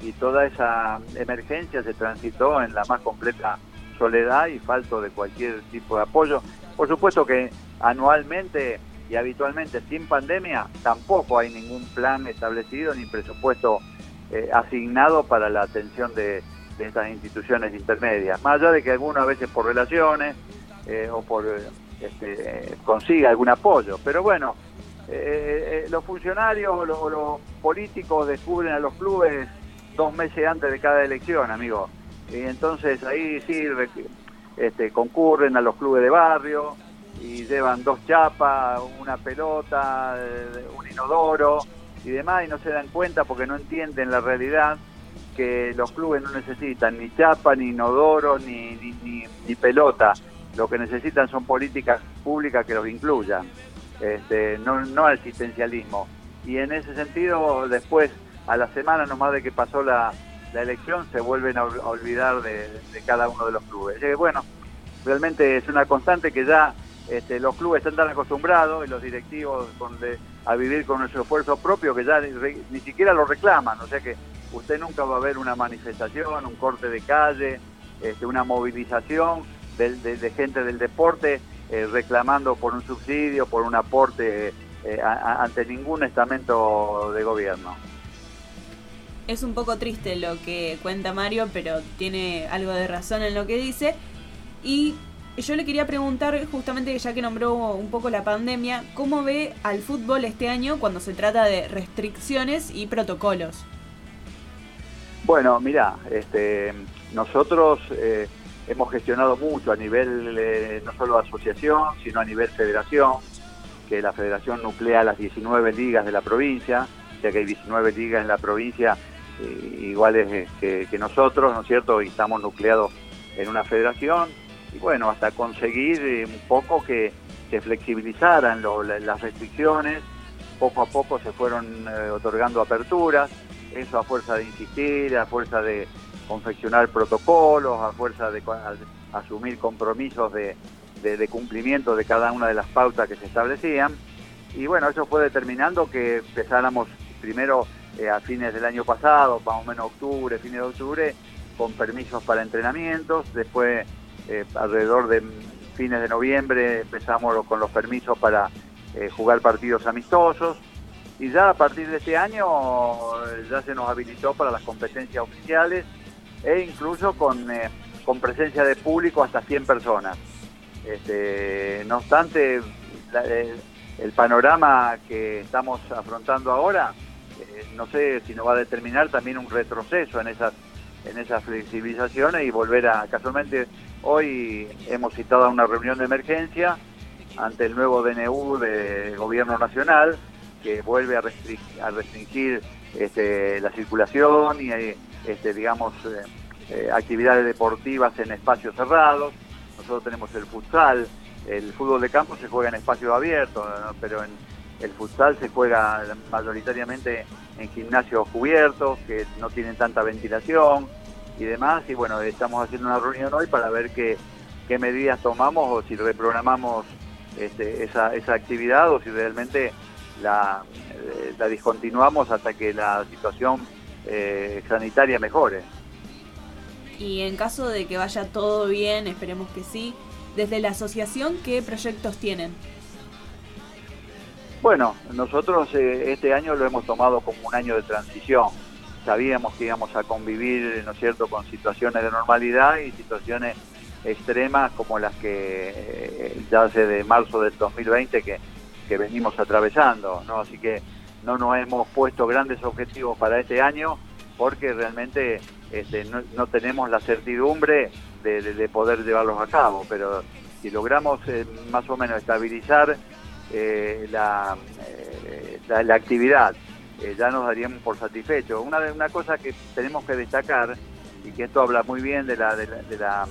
y 0.00 0.12
toda 0.12 0.46
esa 0.46 1.00
emergencia 1.16 1.82
se 1.82 1.94
transitó 1.94 2.62
en 2.62 2.74
la 2.74 2.84
más 2.84 3.00
completa 3.00 3.58
soledad 3.98 4.46
y 4.46 4.58
falto 4.58 5.00
de 5.00 5.10
cualquier 5.10 5.60
tipo 5.72 5.96
de 5.96 6.02
apoyo. 6.02 6.42
Por 6.76 6.88
supuesto 6.88 7.26
que 7.26 7.50
anualmente 7.80 8.80
y 9.10 9.16
habitualmente 9.16 9.80
sin 9.88 10.06
pandemia 10.06 10.66
tampoco 10.82 11.38
hay 11.38 11.50
ningún 11.50 11.84
plan 11.94 12.26
establecido 12.26 12.94
ni 12.94 13.06
presupuesto 13.06 13.80
eh, 14.30 14.50
asignado 14.52 15.24
para 15.24 15.48
la 15.48 15.62
atención 15.62 16.14
de, 16.14 16.42
estas 16.78 17.10
instituciones 17.10 17.74
intermedias. 17.74 18.42
Más 18.42 18.60
allá 18.60 18.72
de 18.72 18.82
que 18.82 18.92
algunos 18.92 19.22
a 19.22 19.26
veces 19.26 19.48
por 19.50 19.66
relaciones 19.66 20.36
eh, 20.86 21.08
o 21.10 21.22
por 21.22 21.44
este, 22.00 22.76
consiga 22.84 23.30
algún 23.30 23.48
apoyo. 23.48 23.98
Pero 24.04 24.22
bueno, 24.22 24.54
eh, 25.08 25.86
los 25.90 26.04
funcionarios 26.04 26.72
o 26.72 26.84
los 26.84 27.40
políticos 27.62 28.28
descubren 28.28 28.72
a 28.72 28.78
los 28.78 28.94
clubes 28.94 29.48
dos 29.96 30.14
meses 30.14 30.46
antes 30.46 30.70
de 30.70 30.78
cada 30.78 31.04
elección, 31.04 31.50
amigo. 31.50 31.88
Y 32.30 32.40
entonces 32.40 33.02
ahí 33.04 33.40
sí 33.46 33.64
este, 34.56 34.90
concurren 34.90 35.56
a 35.56 35.60
los 35.60 35.76
clubes 35.76 36.02
de 36.02 36.10
barrio 36.10 36.76
y 37.20 37.44
llevan 37.46 37.82
dos 37.82 37.98
chapas, 38.06 38.80
una 39.00 39.16
pelota, 39.16 40.14
eh, 40.18 40.66
un 40.76 40.88
inodoro 40.88 41.58
y 42.04 42.10
demás 42.10 42.46
y 42.46 42.48
no 42.48 42.58
se 42.58 42.70
dan 42.70 42.86
cuenta 42.88 43.24
porque 43.24 43.46
no 43.46 43.56
entienden 43.56 44.10
la 44.10 44.20
realidad 44.20 44.78
que 45.38 45.72
los 45.76 45.92
clubes 45.92 46.20
no 46.20 46.32
necesitan 46.32 46.98
ni 46.98 47.14
chapa, 47.14 47.54
ni 47.54 47.68
inodoro, 47.68 48.40
ni, 48.40 48.72
ni, 48.72 49.24
ni, 49.46 49.54
pelota. 49.54 50.12
Lo 50.56 50.66
que 50.66 50.78
necesitan 50.78 51.28
son 51.28 51.44
políticas 51.44 52.00
públicas 52.24 52.66
que 52.66 52.74
los 52.74 52.88
incluyan, 52.88 53.48
este, 54.00 54.58
no, 54.58 54.84
no 54.84 55.06
asistencialismo. 55.06 56.08
Y 56.44 56.56
en 56.56 56.72
ese 56.72 56.92
sentido, 56.96 57.68
después 57.68 58.10
a 58.48 58.56
la 58.56 58.66
semana 58.74 59.06
nomás 59.06 59.32
de 59.32 59.40
que 59.40 59.52
pasó 59.52 59.80
la, 59.84 60.12
elección 60.52 61.06
se 61.12 61.20
vuelven 61.20 61.56
a, 61.56 61.64
olvidar 61.64 62.42
de, 62.42 62.68
cada 63.06 63.28
uno 63.28 63.46
de 63.46 63.52
los 63.52 63.62
clubes. 63.62 64.00
bueno, 64.18 64.44
realmente 65.04 65.58
es 65.58 65.68
una 65.68 65.86
constante 65.86 66.32
que 66.32 66.44
ya 66.44 66.74
este, 67.08 67.38
los 67.38 67.54
clubes 67.54 67.78
están 67.78 67.94
tan 67.94 68.08
acostumbrados 68.08 68.84
y 68.84 68.90
los 68.90 69.00
directivos 69.00 69.68
a 70.46 70.56
vivir 70.56 70.84
con 70.84 70.98
nuestro 70.98 71.22
esfuerzo 71.22 71.56
propio 71.58 71.94
que 71.94 72.04
ya 72.04 72.20
ni, 72.20 72.80
siquiera 72.80 73.12
lo 73.12 73.24
reclaman. 73.24 73.80
O 73.80 73.86
sea 73.86 74.00
que 74.00 74.16
usted 74.52 74.78
nunca 74.78 75.04
va 75.04 75.16
a 75.16 75.20
ver 75.20 75.38
una 75.38 75.54
manifestación, 75.54 76.46
un 76.46 76.54
corte 76.56 76.88
de 76.88 77.00
calle, 77.00 77.60
este, 78.02 78.26
una 78.26 78.44
movilización 78.44 79.42
de, 79.76 80.32
gente 80.34 80.64
del 80.64 80.78
deporte 80.78 81.40
eh, 81.70 81.86
reclamando 81.86 82.56
por 82.56 82.74
un 82.74 82.82
subsidio, 82.82 83.46
por 83.46 83.62
un 83.62 83.74
aporte 83.74 84.52
eh, 84.84 85.00
ante 85.02 85.64
ningún 85.64 86.02
estamento 86.02 87.12
de 87.12 87.22
gobierno 87.22 87.76
es 89.28 89.42
un 89.42 89.52
poco 89.52 89.76
triste 89.76 90.16
lo 90.16 90.40
que 90.42 90.78
cuenta 90.82 91.12
Mario, 91.12 91.48
pero 91.52 91.80
tiene 91.98 92.48
algo 92.48 92.72
de 92.72 92.88
razón 92.88 93.22
en 93.22 93.34
lo 93.34 93.46
que 93.46 93.58
dice. 93.58 93.94
Y 94.64 94.94
yo 95.36 95.54
le 95.54 95.64
quería 95.64 95.86
preguntar, 95.86 96.44
justamente 96.50 96.98
ya 96.98 97.12
que 97.12 97.22
nombró 97.22 97.54
un 97.54 97.90
poco 97.90 98.10
la 98.10 98.24
pandemia, 98.24 98.84
¿cómo 98.94 99.22
ve 99.22 99.54
al 99.62 99.80
fútbol 99.80 100.24
este 100.24 100.48
año 100.48 100.80
cuando 100.80 100.98
se 100.98 101.12
trata 101.12 101.44
de 101.44 101.68
restricciones 101.68 102.70
y 102.74 102.86
protocolos? 102.86 103.64
Bueno, 105.28 105.60
mira, 105.60 105.94
este, 106.10 106.72
nosotros 107.12 107.80
eh, 107.90 108.26
hemos 108.66 108.90
gestionado 108.90 109.36
mucho 109.36 109.70
a 109.70 109.76
nivel 109.76 110.34
eh, 110.38 110.82
no 110.86 110.92
solo 110.94 111.18
asociación, 111.18 111.82
sino 112.02 112.20
a 112.20 112.24
nivel 112.24 112.48
federación, 112.48 113.12
que 113.90 114.00
la 114.00 114.14
federación 114.14 114.62
nuclea 114.62 115.04
las 115.04 115.18
19 115.18 115.74
ligas 115.74 116.06
de 116.06 116.12
la 116.12 116.22
provincia, 116.22 116.86
ya 117.22 117.30
que 117.30 117.40
hay 117.40 117.44
19 117.44 117.92
ligas 117.92 118.22
en 118.22 118.28
la 118.28 118.38
provincia 118.38 118.96
eh, 119.42 119.78
iguales 119.82 120.48
que, 120.60 120.88
nosotros, 120.98 121.52
¿no 121.52 121.60
es 121.60 121.66
cierto? 121.66 122.00
Y 122.00 122.08
estamos 122.08 122.40
nucleados 122.40 122.90
en 123.36 123.50
una 123.50 123.64
federación 123.64 124.30
y 124.74 124.78
bueno, 124.78 125.10
hasta 125.10 125.30
conseguir 125.32 126.24
un 126.26 126.48
poco 126.48 126.82
que 126.82 127.12
se 127.50 127.60
flexibilizaran 127.60 128.62
las 128.62 129.20
restricciones, 129.20 130.00
poco 130.58 130.80
a 130.80 130.86
poco 130.86 131.18
se 131.18 131.32
fueron 131.32 131.86
otorgando 132.14 132.62
aperturas, 132.62 133.30
eso 133.74 133.98
a 133.98 134.02
fuerza 134.02 134.34
de 134.36 134.44
insistir, 134.44 135.16
a 135.16 135.26
fuerza 135.26 135.62
de 135.62 135.86
confeccionar 136.26 136.88
protocolos, 136.88 137.80
a 137.80 137.92
fuerza 137.92 138.30
de 138.30 138.42
asumir 139.12 139.58
compromisos 139.58 140.32
de, 140.32 140.56
cumplimiento 141.30 141.96
de 141.96 142.04
cada 142.04 142.32
una 142.32 142.46
de 142.48 142.54
las 142.54 142.66
pautas 142.66 143.08
que 143.08 143.16
se 143.16 143.26
establecían. 143.26 143.96
Y 144.54 144.66
bueno, 144.66 144.88
eso 144.88 145.06
fue 145.06 145.22
determinando 145.22 145.90
que 145.90 146.18
empezáramos 146.18 146.88
primero 147.20 147.66
eh, 147.98 148.08
a 148.08 148.20
fines 148.20 148.54
del 148.54 148.64
año 148.64 148.84
pasado, 148.84 149.40
más 149.44 149.62
o 149.62 149.64
menos 149.64 149.86
octubre, 149.86 150.38
fines 150.38 150.60
de 150.60 150.66
octubre, 150.66 151.14
con 151.56 151.72
permisos 151.72 152.22
para 152.22 152.42
entrenamientos. 152.42 153.32
Después, 153.34 153.86
eh, 154.28 154.44
alrededor 154.54 155.08
de 155.08 155.22
fines 155.74 156.00
de 156.00 156.08
noviembre, 156.08 156.80
empezamos 156.80 157.46
con 157.46 157.60
los 157.60 157.70
permisos 157.70 158.18
para 158.18 158.50
eh, 158.94 159.08
jugar 159.10 159.40
partidos 159.40 159.86
amistosos. 159.86 160.56
Y 161.18 161.30
ya 161.30 161.50
a 161.50 161.54
partir 161.54 161.88
de 161.88 161.96
este 161.96 162.16
año 162.16 162.46
ya 163.50 163.62
se 163.62 163.74
nos 163.74 163.88
habilitó 163.88 164.34
para 164.34 164.50
las 164.50 164.62
competencias 164.62 165.24
oficiales 165.24 165.84
e 166.44 166.60
incluso 166.60 167.12
con, 167.14 167.46
con 168.04 168.20
presencia 168.20 168.62
de 168.64 168.76
público 168.76 169.24
hasta 169.24 169.40
100 169.40 169.66
personas. 169.66 170.16
Este, 170.84 171.84
no 171.86 171.98
obstante, 171.98 172.60
el 173.98 174.12
panorama 174.12 174.96
que 175.08 175.40
estamos 175.40 175.80
afrontando 175.90 176.52
ahora 176.52 176.94
eh, 177.40 177.66
no 177.76 177.86
sé 177.86 178.20
si 178.20 178.34
nos 178.34 178.46
va 178.46 178.52
a 178.52 178.56
determinar 178.56 179.08
también 179.08 179.38
un 179.38 179.48
retroceso 179.48 180.20
en 180.20 180.28
esas 180.28 180.52
en 181.04 181.16
esas 181.18 181.44
flexibilizaciones 181.44 182.44
y 182.44 182.50
volver 182.50 182.88
a 182.88 183.06
casualmente 183.06 183.66
hoy 184.02 184.68
hemos 184.88 185.14
citado 185.14 185.44
a 185.44 185.48
una 185.48 185.66
reunión 185.66 185.98
de 185.98 186.04
emergencia 186.04 186.76
ante 187.36 187.66
el 187.66 187.76
nuevo 187.76 188.02
DNU 188.02 188.58
de 188.58 189.14
Gobierno 189.16 189.56
Nacional 189.58 190.18
que 190.62 190.82
vuelve 190.82 191.16
a, 191.16 191.20
restringir, 191.20 192.62
este, 192.94 193.60
la 193.60 193.70
circulación 193.70 194.60
y, 194.60 194.70
este, 195.26 195.54
digamos, 195.54 195.94
eh, 196.04 196.22
eh, 196.70 196.90
actividades 196.92 197.44
deportivas 197.44 198.18
en 198.18 198.32
espacios 198.32 198.74
cerrados. 198.74 199.32
Nosotros 199.76 200.04
tenemos 200.04 200.34
el 200.34 200.44
futsal, 200.46 201.06
el 201.46 201.72
fútbol 201.72 202.00
de 202.00 202.10
campo 202.10 202.36
se 202.36 202.48
juega 202.48 202.68
en 202.68 202.76
espacios 202.76 203.12
abiertos, 203.12 203.64
pero 204.00 204.22
en 204.22 204.30
el 204.80 204.90
futsal 204.90 205.36
se 205.38 205.48
juega 205.48 206.04
mayoritariamente 206.30 207.24
en 207.58 207.68
gimnasios 207.70 208.28
cubiertos 208.28 208.98
que 209.06 209.26
no 209.40 209.50
tienen 209.50 209.76
tanta 209.76 210.02
ventilación 210.02 210.86
y 211.38 211.44
demás. 211.44 211.84
Y 211.88 211.94
bueno, 211.94 212.20
estamos 212.20 212.64
haciendo 212.64 212.88
una 212.88 212.98
reunión 212.98 213.32
hoy 213.32 213.46
para 213.46 213.70
ver 213.70 213.90
qué, 213.90 214.16
qué 214.66 214.78
medidas 214.78 215.20
tomamos 215.20 215.68
o 215.70 215.82
si 215.86 215.96
reprogramamos 215.96 216.86
este, 217.38 217.84
esa, 217.84 218.14
esa 218.14 218.34
actividad 218.34 218.92
o 218.92 219.00
si 219.00 219.10
realmente 219.10 219.72
la, 220.22 220.62
eh, 220.92 221.34
la 221.38 221.48
discontinuamos 221.48 222.30
hasta 222.30 222.52
que 222.54 222.72
la 222.72 223.04
situación 223.10 223.60
eh, 224.06 224.62
sanitaria 224.68 225.18
mejore. 225.18 225.62
Y 226.98 227.20
en 227.20 227.36
caso 227.36 227.68
de 227.68 227.86
que 227.86 227.96
vaya 227.96 228.24
todo 228.26 228.66
bien, 228.66 229.06
esperemos 229.06 229.48
que 229.50 229.62
sí, 229.62 229.94
desde 230.34 230.60
la 230.60 230.70
asociación, 230.70 231.36
¿qué 231.44 231.62
proyectos 231.62 232.16
tienen? 232.16 232.52
Bueno, 234.60 234.96
nosotros 235.12 235.72
eh, 235.74 236.12
este 236.12 236.34
año 236.34 236.56
lo 236.56 236.66
hemos 236.66 236.84
tomado 236.84 237.20
como 237.20 237.38
un 237.46 237.54
año 237.54 237.76
de 237.76 237.82
transición. 237.82 238.48
Sabíamos 239.04 239.54
que 239.54 239.66
íbamos 239.66 239.94
a 239.94 240.02
convivir, 240.02 240.82
¿no 240.84 240.92
es 240.92 240.98
cierto?, 240.98 241.28
con 241.28 241.44
situaciones 241.46 242.02
de 242.02 242.10
normalidad 242.10 242.78
y 242.78 242.90
situaciones 242.92 243.56
extremas 244.04 244.72
como 244.72 244.98
las 244.98 245.14
que 245.16 245.72
eh, 245.74 246.42
ya 246.50 246.64
hace 246.64 246.86
de 246.86 247.04
marzo 247.04 247.40
del 247.40 247.56
2020 247.56 248.22
que, 248.22 248.38
que 248.88 248.98
venimos 248.98 249.38
atravesando. 249.38 250.22
Así 250.40 250.58
que 250.58 250.82
no 251.24 251.36
nos 251.36 251.56
hemos 251.56 251.86
puesto 251.88 252.26
grandes 252.26 252.62
objetivos 252.64 253.16
para 253.18 253.38
este 253.38 253.60
año 253.60 253.98
porque 254.36 254.72
realmente 254.72 255.40
este, 255.70 256.04
no, 256.04 256.46
tenemos 256.46 256.88
la 256.88 257.00
certidumbre 257.00 257.90
de, 258.22 258.68
poder 258.68 259.04
llevarlos 259.04 259.40
a 259.40 259.46
cabo, 259.46 259.84
pero 259.88 260.22
si 260.62 260.70
logramos 260.70 261.20
eh, 261.28 261.44
más 261.70 261.88
o 261.90 261.96
menos 261.96 262.18
estabilizar 262.18 262.96
eh, 263.52 264.06
la, 264.10 264.56
eh, 265.26 265.58
la, 265.68 265.94
actividad, 265.94 266.54
ya 267.16 267.30
nos 267.30 267.46
daríamos 267.46 267.82
por 267.82 267.96
satisfechos. 267.96 268.64
Una, 268.64 268.78
una 268.92 269.08
cosa 269.08 269.38
que 269.38 269.54
tenemos 269.74 270.04
que 270.04 270.14
destacar, 270.14 270.76
y 271.24 271.32
que 271.32 271.44
esto 271.44 271.60
habla 271.60 271.82
muy 271.82 272.00
bien 272.00 272.26
la, 272.26 272.54
de 272.54 272.66
la, 272.66 272.76
de 272.82 272.96
la, 272.96 273.28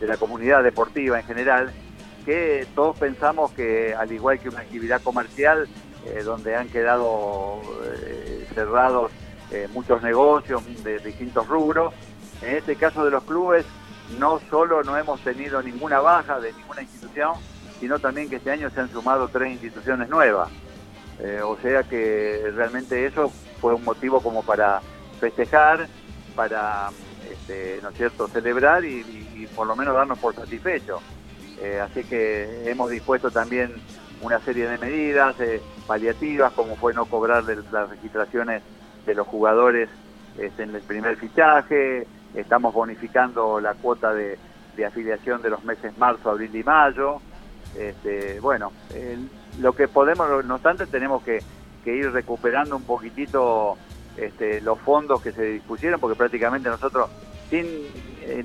de 0.00 0.06
la 0.06 0.16
comunidad 0.16 0.62
deportiva 0.62 1.18
en 1.18 1.26
general, 1.26 1.72
que 2.22 2.66
todos 2.74 2.96
pensamos 2.96 3.52
que 3.52 3.94
al 3.94 4.10
igual 4.12 4.38
que 4.38 4.48
una 4.48 4.60
actividad 4.60 5.02
comercial, 5.02 5.68
donde 6.24 6.56
han 6.56 6.68
quedado 6.68 7.60
cerrados 8.54 9.12
muchos 9.72 10.02
negocios 10.02 10.62
de 10.82 10.98
distintos 10.98 11.46
rubros, 11.46 11.94
en 12.42 12.56
este 12.56 12.74
caso 12.76 13.04
de 13.04 13.10
los 13.12 13.22
clubes, 13.24 13.64
no 14.18 14.40
solo 14.50 14.82
no 14.82 14.96
hemos 14.96 15.20
tenido 15.20 15.62
ninguna 15.62 16.00
baja 16.00 16.40
de 16.40 16.52
ninguna 16.52 16.82
institución, 16.82 17.34
sino 17.80 17.98
también 17.98 18.28
que 18.28 18.36
este 18.36 18.50
año 18.50 18.70
se 18.70 18.80
han 18.80 18.90
sumado 18.90 19.28
tres 19.28 19.52
instituciones 19.52 20.08
nuevas. 20.08 20.50
Eh, 21.18 21.40
o 21.42 21.56
sea 21.58 21.82
que 21.82 22.50
realmente 22.54 23.06
eso 23.06 23.30
fue 23.60 23.74
un 23.74 23.84
motivo 23.84 24.20
como 24.20 24.42
para 24.42 24.80
festejar, 25.20 25.88
para, 26.34 26.90
este, 27.30 27.78
¿no 27.82 27.90
es 27.90 27.96
cierto?, 27.96 28.26
celebrar 28.28 28.84
y, 28.84 29.48
por 29.54 29.66
lo 29.66 29.76
menos 29.76 29.94
darnos 29.94 30.18
por 30.18 30.34
satisfechos. 30.34 31.00
Eh, 31.60 31.80
así 31.80 32.04
que 32.04 32.70
hemos 32.70 32.90
dispuesto 32.90 33.30
también 33.30 33.74
una 34.20 34.38
serie 34.40 34.68
de 34.68 34.78
medidas 34.78 35.38
eh, 35.40 35.60
paliativas, 35.86 36.52
como 36.52 36.76
fue 36.76 36.94
no 36.94 37.06
cobrar 37.06 37.44
las 37.44 37.90
registraciones 37.90 38.62
de 39.06 39.14
los 39.14 39.26
jugadores 39.26 39.88
este, 40.38 40.62
en 40.62 40.74
el 40.74 40.82
primer 40.82 41.16
fichaje, 41.16 42.06
estamos 42.34 42.72
bonificando 42.72 43.60
la 43.60 43.74
cuota 43.74 44.14
de 44.14 44.38
afiliación 44.86 45.42
de 45.42 45.50
los 45.50 45.64
meses 45.64 45.96
marzo, 45.98 46.30
abril 46.30 46.54
y 46.54 46.62
mayo, 46.62 47.20
este, 47.78 48.38
bueno, 48.40 48.72
lo 49.60 49.72
que 49.72 49.88
podemos, 49.88 50.44
no 50.44 50.54
obstante, 50.54 50.86
tenemos 50.86 51.22
que, 51.22 51.40
ir 51.84 52.12
recuperando 52.12 52.76
un 52.76 52.84
poquitito 52.84 53.76
este, 54.16 54.60
los 54.60 54.78
fondos 54.78 55.20
que 55.20 55.32
se 55.32 55.42
dispusieron, 55.44 55.98
porque 55.98 56.16
prácticamente 56.16 56.68
nosotros, 56.68 57.10
sin 57.50 57.66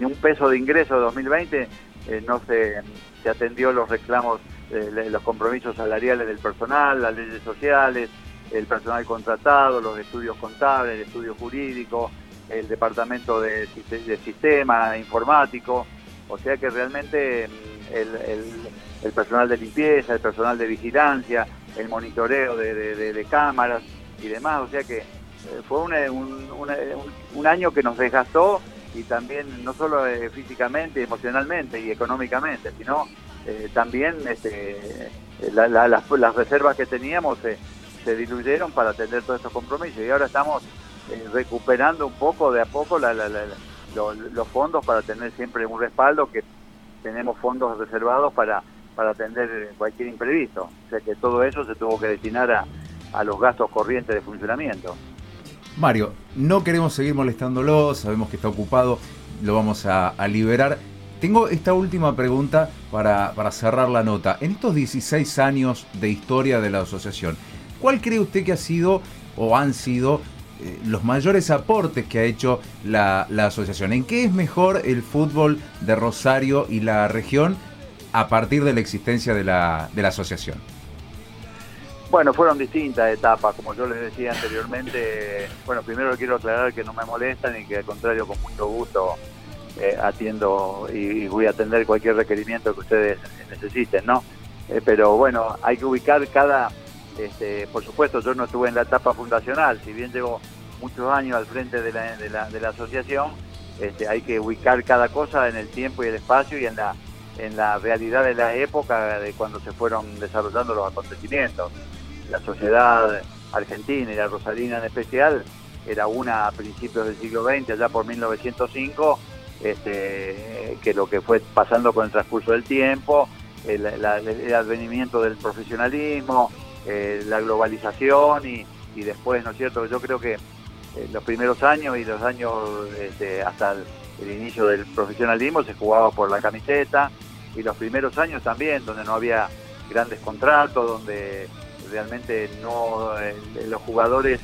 un 0.03 0.15
peso 0.15 0.49
de 0.49 0.57
ingreso 0.57 0.95
de 0.95 1.01
2020, 1.01 1.67
eh, 2.07 2.23
no 2.25 2.39
se, 2.45 2.81
se 3.23 3.29
atendió 3.29 3.71
los 3.71 3.89
reclamos, 3.89 4.39
eh, 4.71 5.09
los 5.09 5.21
compromisos 5.23 5.75
salariales 5.75 6.27
del 6.27 6.39
personal, 6.39 7.01
las 7.01 7.15
leyes 7.15 7.41
sociales, 7.43 8.09
el 8.51 8.65
personal 8.65 9.05
contratado, 9.05 9.81
los 9.81 9.99
estudios 9.99 10.37
contables, 10.37 10.95
el 10.95 11.01
estudio 11.01 11.35
jurídico, 11.35 12.11
el 12.49 12.67
departamento 12.67 13.41
de, 13.41 13.67
de 13.89 14.17
sistema 14.17 14.97
informático, 14.97 15.85
o 16.29 16.37
sea 16.37 16.57
que 16.57 16.69
realmente 16.69 17.47
mm, 17.47 19.05
el, 19.05 19.11
personal 19.13 19.47
de 19.47 19.57
limpieza, 19.57 20.13
el 20.13 20.19
personal 20.19 20.57
de 20.57 20.67
vigilancia, 20.67 21.47
el 21.77 21.87
monitoreo 21.89 22.55
de, 22.55 23.25
cámaras 23.29 23.83
y 24.21 24.27
demás, 24.27 24.61
o 24.61 24.67
sea 24.67 24.83
que 24.83 24.97
eh, 24.97 25.03
fue 25.67 25.79
un, 25.79 27.47
año 27.47 27.71
que 27.71 27.83
nos 27.83 27.97
desgastó 27.97 28.61
y 28.97 29.03
también 29.03 29.63
no 29.63 29.73
solo 29.73 30.07
eh, 30.07 30.29
físicamente, 30.29 31.03
emocionalmente 31.03 31.79
y 31.79 31.91
económicamente, 31.91 32.71
sino 32.77 33.05
eh, 33.45 33.69
también 33.73 34.15
este, 34.27 35.11
las, 35.53 36.35
reservas 36.35 36.75
que 36.75 36.85
teníamos 36.85 37.37
se 38.03 38.15
diluyeron 38.15 38.71
para 38.71 38.91
atender 38.91 39.21
todos 39.21 39.39
estos 39.39 39.53
compromisos 39.53 39.99
y 39.99 40.09
ahora 40.09 40.25
estamos 40.25 40.63
recuperando 41.31 42.07
un 42.07 42.13
poco 42.13 42.51
de 42.51 42.61
a 42.61 42.65
poco 42.65 42.99
los 42.99 44.47
fondos 44.49 44.85
para 44.85 45.01
tener 45.01 45.31
siempre 45.33 45.65
un 45.65 45.79
respaldo, 45.79 46.29
que 46.31 46.43
tenemos 47.03 47.37
fondos 47.37 47.77
reservados 47.77 48.33
para, 48.33 48.63
para 48.95 49.11
atender 49.11 49.73
cualquier 49.77 50.09
imprevisto. 50.09 50.63
O 50.63 50.89
sea 50.89 50.99
que 50.99 51.15
todo 51.15 51.43
eso 51.43 51.63
se 51.65 51.75
tuvo 51.75 51.99
que 51.99 52.07
destinar 52.07 52.51
a, 52.51 52.65
a 53.13 53.23
los 53.23 53.39
gastos 53.39 53.69
corrientes 53.69 54.15
de 54.15 54.21
funcionamiento. 54.21 54.95
Mario, 55.77 56.13
no 56.35 56.63
queremos 56.63 56.93
seguir 56.93 57.13
molestándolo, 57.13 57.93
sabemos 57.95 58.29
que 58.29 58.35
está 58.35 58.47
ocupado, 58.47 58.99
lo 59.43 59.55
vamos 59.55 59.85
a, 59.85 60.13
liberar. 60.27 60.79
Tengo 61.21 61.47
esta 61.47 61.73
última 61.73 62.15
pregunta 62.15 62.69
para, 62.91 63.33
para, 63.35 63.51
cerrar 63.51 63.89
la 63.89 64.03
nota. 64.03 64.37
En 64.41 64.51
estos 64.51 64.75
16 64.75 65.39
años 65.39 65.87
de 65.99 66.09
historia 66.09 66.59
de 66.61 66.69
la 66.69 66.81
asociación, 66.81 67.37
¿cuál 67.79 68.01
cree 68.01 68.19
usted 68.19 68.43
que 68.43 68.53
ha 68.53 68.57
sido 68.57 69.01
o 69.35 69.55
han 69.55 69.73
sido 69.73 70.21
eh, 70.59 70.79
los 70.85 71.03
mayores 71.03 71.51
aportes 71.51 72.05
que 72.07 72.19
ha 72.19 72.23
hecho 72.23 72.59
la, 72.83 73.27
asociación. 73.45 73.93
¿En 73.93 74.03
qué 74.03 74.23
es 74.23 74.33
mejor 74.33 74.81
el 74.85 75.03
fútbol 75.03 75.59
de 75.81 75.95
Rosario 75.95 76.65
y 76.67 76.79
la 76.79 77.07
región 77.07 77.55
a 78.11 78.27
partir 78.27 78.63
de 78.63 78.73
la 78.73 78.79
existencia 78.79 79.35
de 79.35 79.43
la, 79.43 79.89
de 79.93 80.01
la 80.01 80.07
asociación? 80.07 80.57
Bueno, 82.09 82.33
fueron 82.33 82.57
distintas 82.57 83.13
etapas, 83.13 83.55
como 83.55 83.73
yo 83.73 83.85
les 83.85 83.99
decía 83.99 84.31
anteriormente. 84.31 85.49
Bueno, 85.65 85.81
primero 85.81 86.15
quiero 86.15 86.35
aclarar 86.35 86.73
que 86.73 86.83
no 86.83 86.93
me 86.93 87.03
molestan 87.05 87.59
y 87.59 87.65
que 87.65 87.77
al 87.77 87.83
contrario, 87.83 88.25
con 88.25 88.41
mucho 88.41 88.65
gusto 88.67 89.15
eh, 89.79 89.97
atiendo 90.01 90.87
y, 90.93 91.27
voy 91.27 91.47
a 91.47 91.49
atender 91.49 91.85
cualquier 91.85 92.15
requerimiento 92.15 92.73
que 92.73 92.79
ustedes 92.79 93.19
necesiten, 93.49 94.05
¿no? 94.05 94.23
Eh, 94.69 94.81
pero 94.83 95.17
bueno, 95.17 95.57
hay 95.61 95.77
que 95.77 95.85
ubicar 95.85 96.25
cada 96.29 96.69
este, 97.17 97.67
por 97.67 97.83
supuesto, 97.83 98.19
yo 98.19 98.35
no 98.35 98.45
estuve 98.45 98.69
en 98.69 98.75
la 98.75 98.83
etapa 98.83 99.13
fundacional, 99.13 99.81
si 99.83 99.91
bien 99.91 100.11
llevo 100.11 100.39
muchos 100.81 101.11
años 101.11 101.35
al 101.35 101.45
frente 101.45 101.81
de 101.81 101.91
la, 101.91 102.69
asociación, 102.69 103.31
este, 103.81 104.07
hay 104.07 104.21
que 104.21 104.39
ubicar 104.39 104.83
cada 104.83 105.09
cosa 105.09 105.49
en 105.49 105.55
el 105.55 105.67
tiempo 105.67 106.03
y 106.03 106.07
el 106.07 106.15
espacio 106.15 106.59
y 106.59 106.65
en 106.65 106.75
la, 106.75 106.95
en 107.37 107.57
la 107.57 107.79
realidad 107.79 108.23
de 108.23 108.35
la 108.35 108.53
época 108.55 109.19
de 109.19 109.33
cuando 109.33 109.59
se 109.59 109.71
fueron 109.71 110.19
desarrollando 110.19 110.75
los 110.75 110.91
acontecimientos. 110.91 111.71
La 112.29 112.39
sociedad 112.39 113.21
argentina 113.53 114.11
y 114.11 114.15
la 114.15 114.27
rosalina 114.27 114.79
en 114.79 114.85
especial 114.85 115.43
era 115.87 116.07
una 116.07 116.47
a 116.47 116.51
principios 116.51 117.05
del 117.07 117.15
siglo 117.15 117.43
XX, 117.43 117.71
allá 117.71 117.89
por 117.89 118.05
1905, 118.05 119.19
este, 119.63 120.77
que 120.81 120.93
lo 120.93 121.07
que 121.09 121.21
fue 121.21 121.39
pasando 121.39 121.93
con 121.93 122.05
el 122.05 122.11
transcurso 122.11 122.51
del 122.51 122.63
tiempo, 122.63 123.29
el 123.65 124.05
advenimiento 124.05 125.21
del 125.21 125.35
profesionalismo, 125.37 126.51
eh, 126.85 127.21
la 127.25 127.41
globalización 127.41 128.43
y, 128.47 128.65
después, 129.03 129.43
¿no 129.43 129.51
es 129.51 129.57
cierto? 129.57 129.85
Yo 129.85 129.99
creo 129.99 130.19
que 130.19 130.33
eh, 130.33 131.09
los 131.11 131.23
primeros 131.23 131.61
años 131.61 131.97
y 131.97 132.05
los 132.05 132.21
años 132.21 132.53
este, 132.99 133.43
hasta 133.43 133.73
el, 133.73 134.31
inicio 134.31 134.65
del 134.65 134.85
profesionalismo 134.85 135.63
se 135.63 135.73
jugaba 135.73 136.09
por 136.11 136.31
la 136.31 136.41
camiseta 136.41 137.11
y 137.55 137.61
los 137.61 137.75
primeros 137.75 138.17
años 138.17 138.41
también, 138.41 138.85
donde 138.85 139.03
no 139.03 139.13
había 139.13 139.47
grandes 139.89 140.19
contratos, 140.21 140.87
donde 140.87 141.47
realmente 141.91 142.49
no 142.61 143.17
eh, 143.19 143.35
los 143.67 143.81
jugadores 143.81 144.39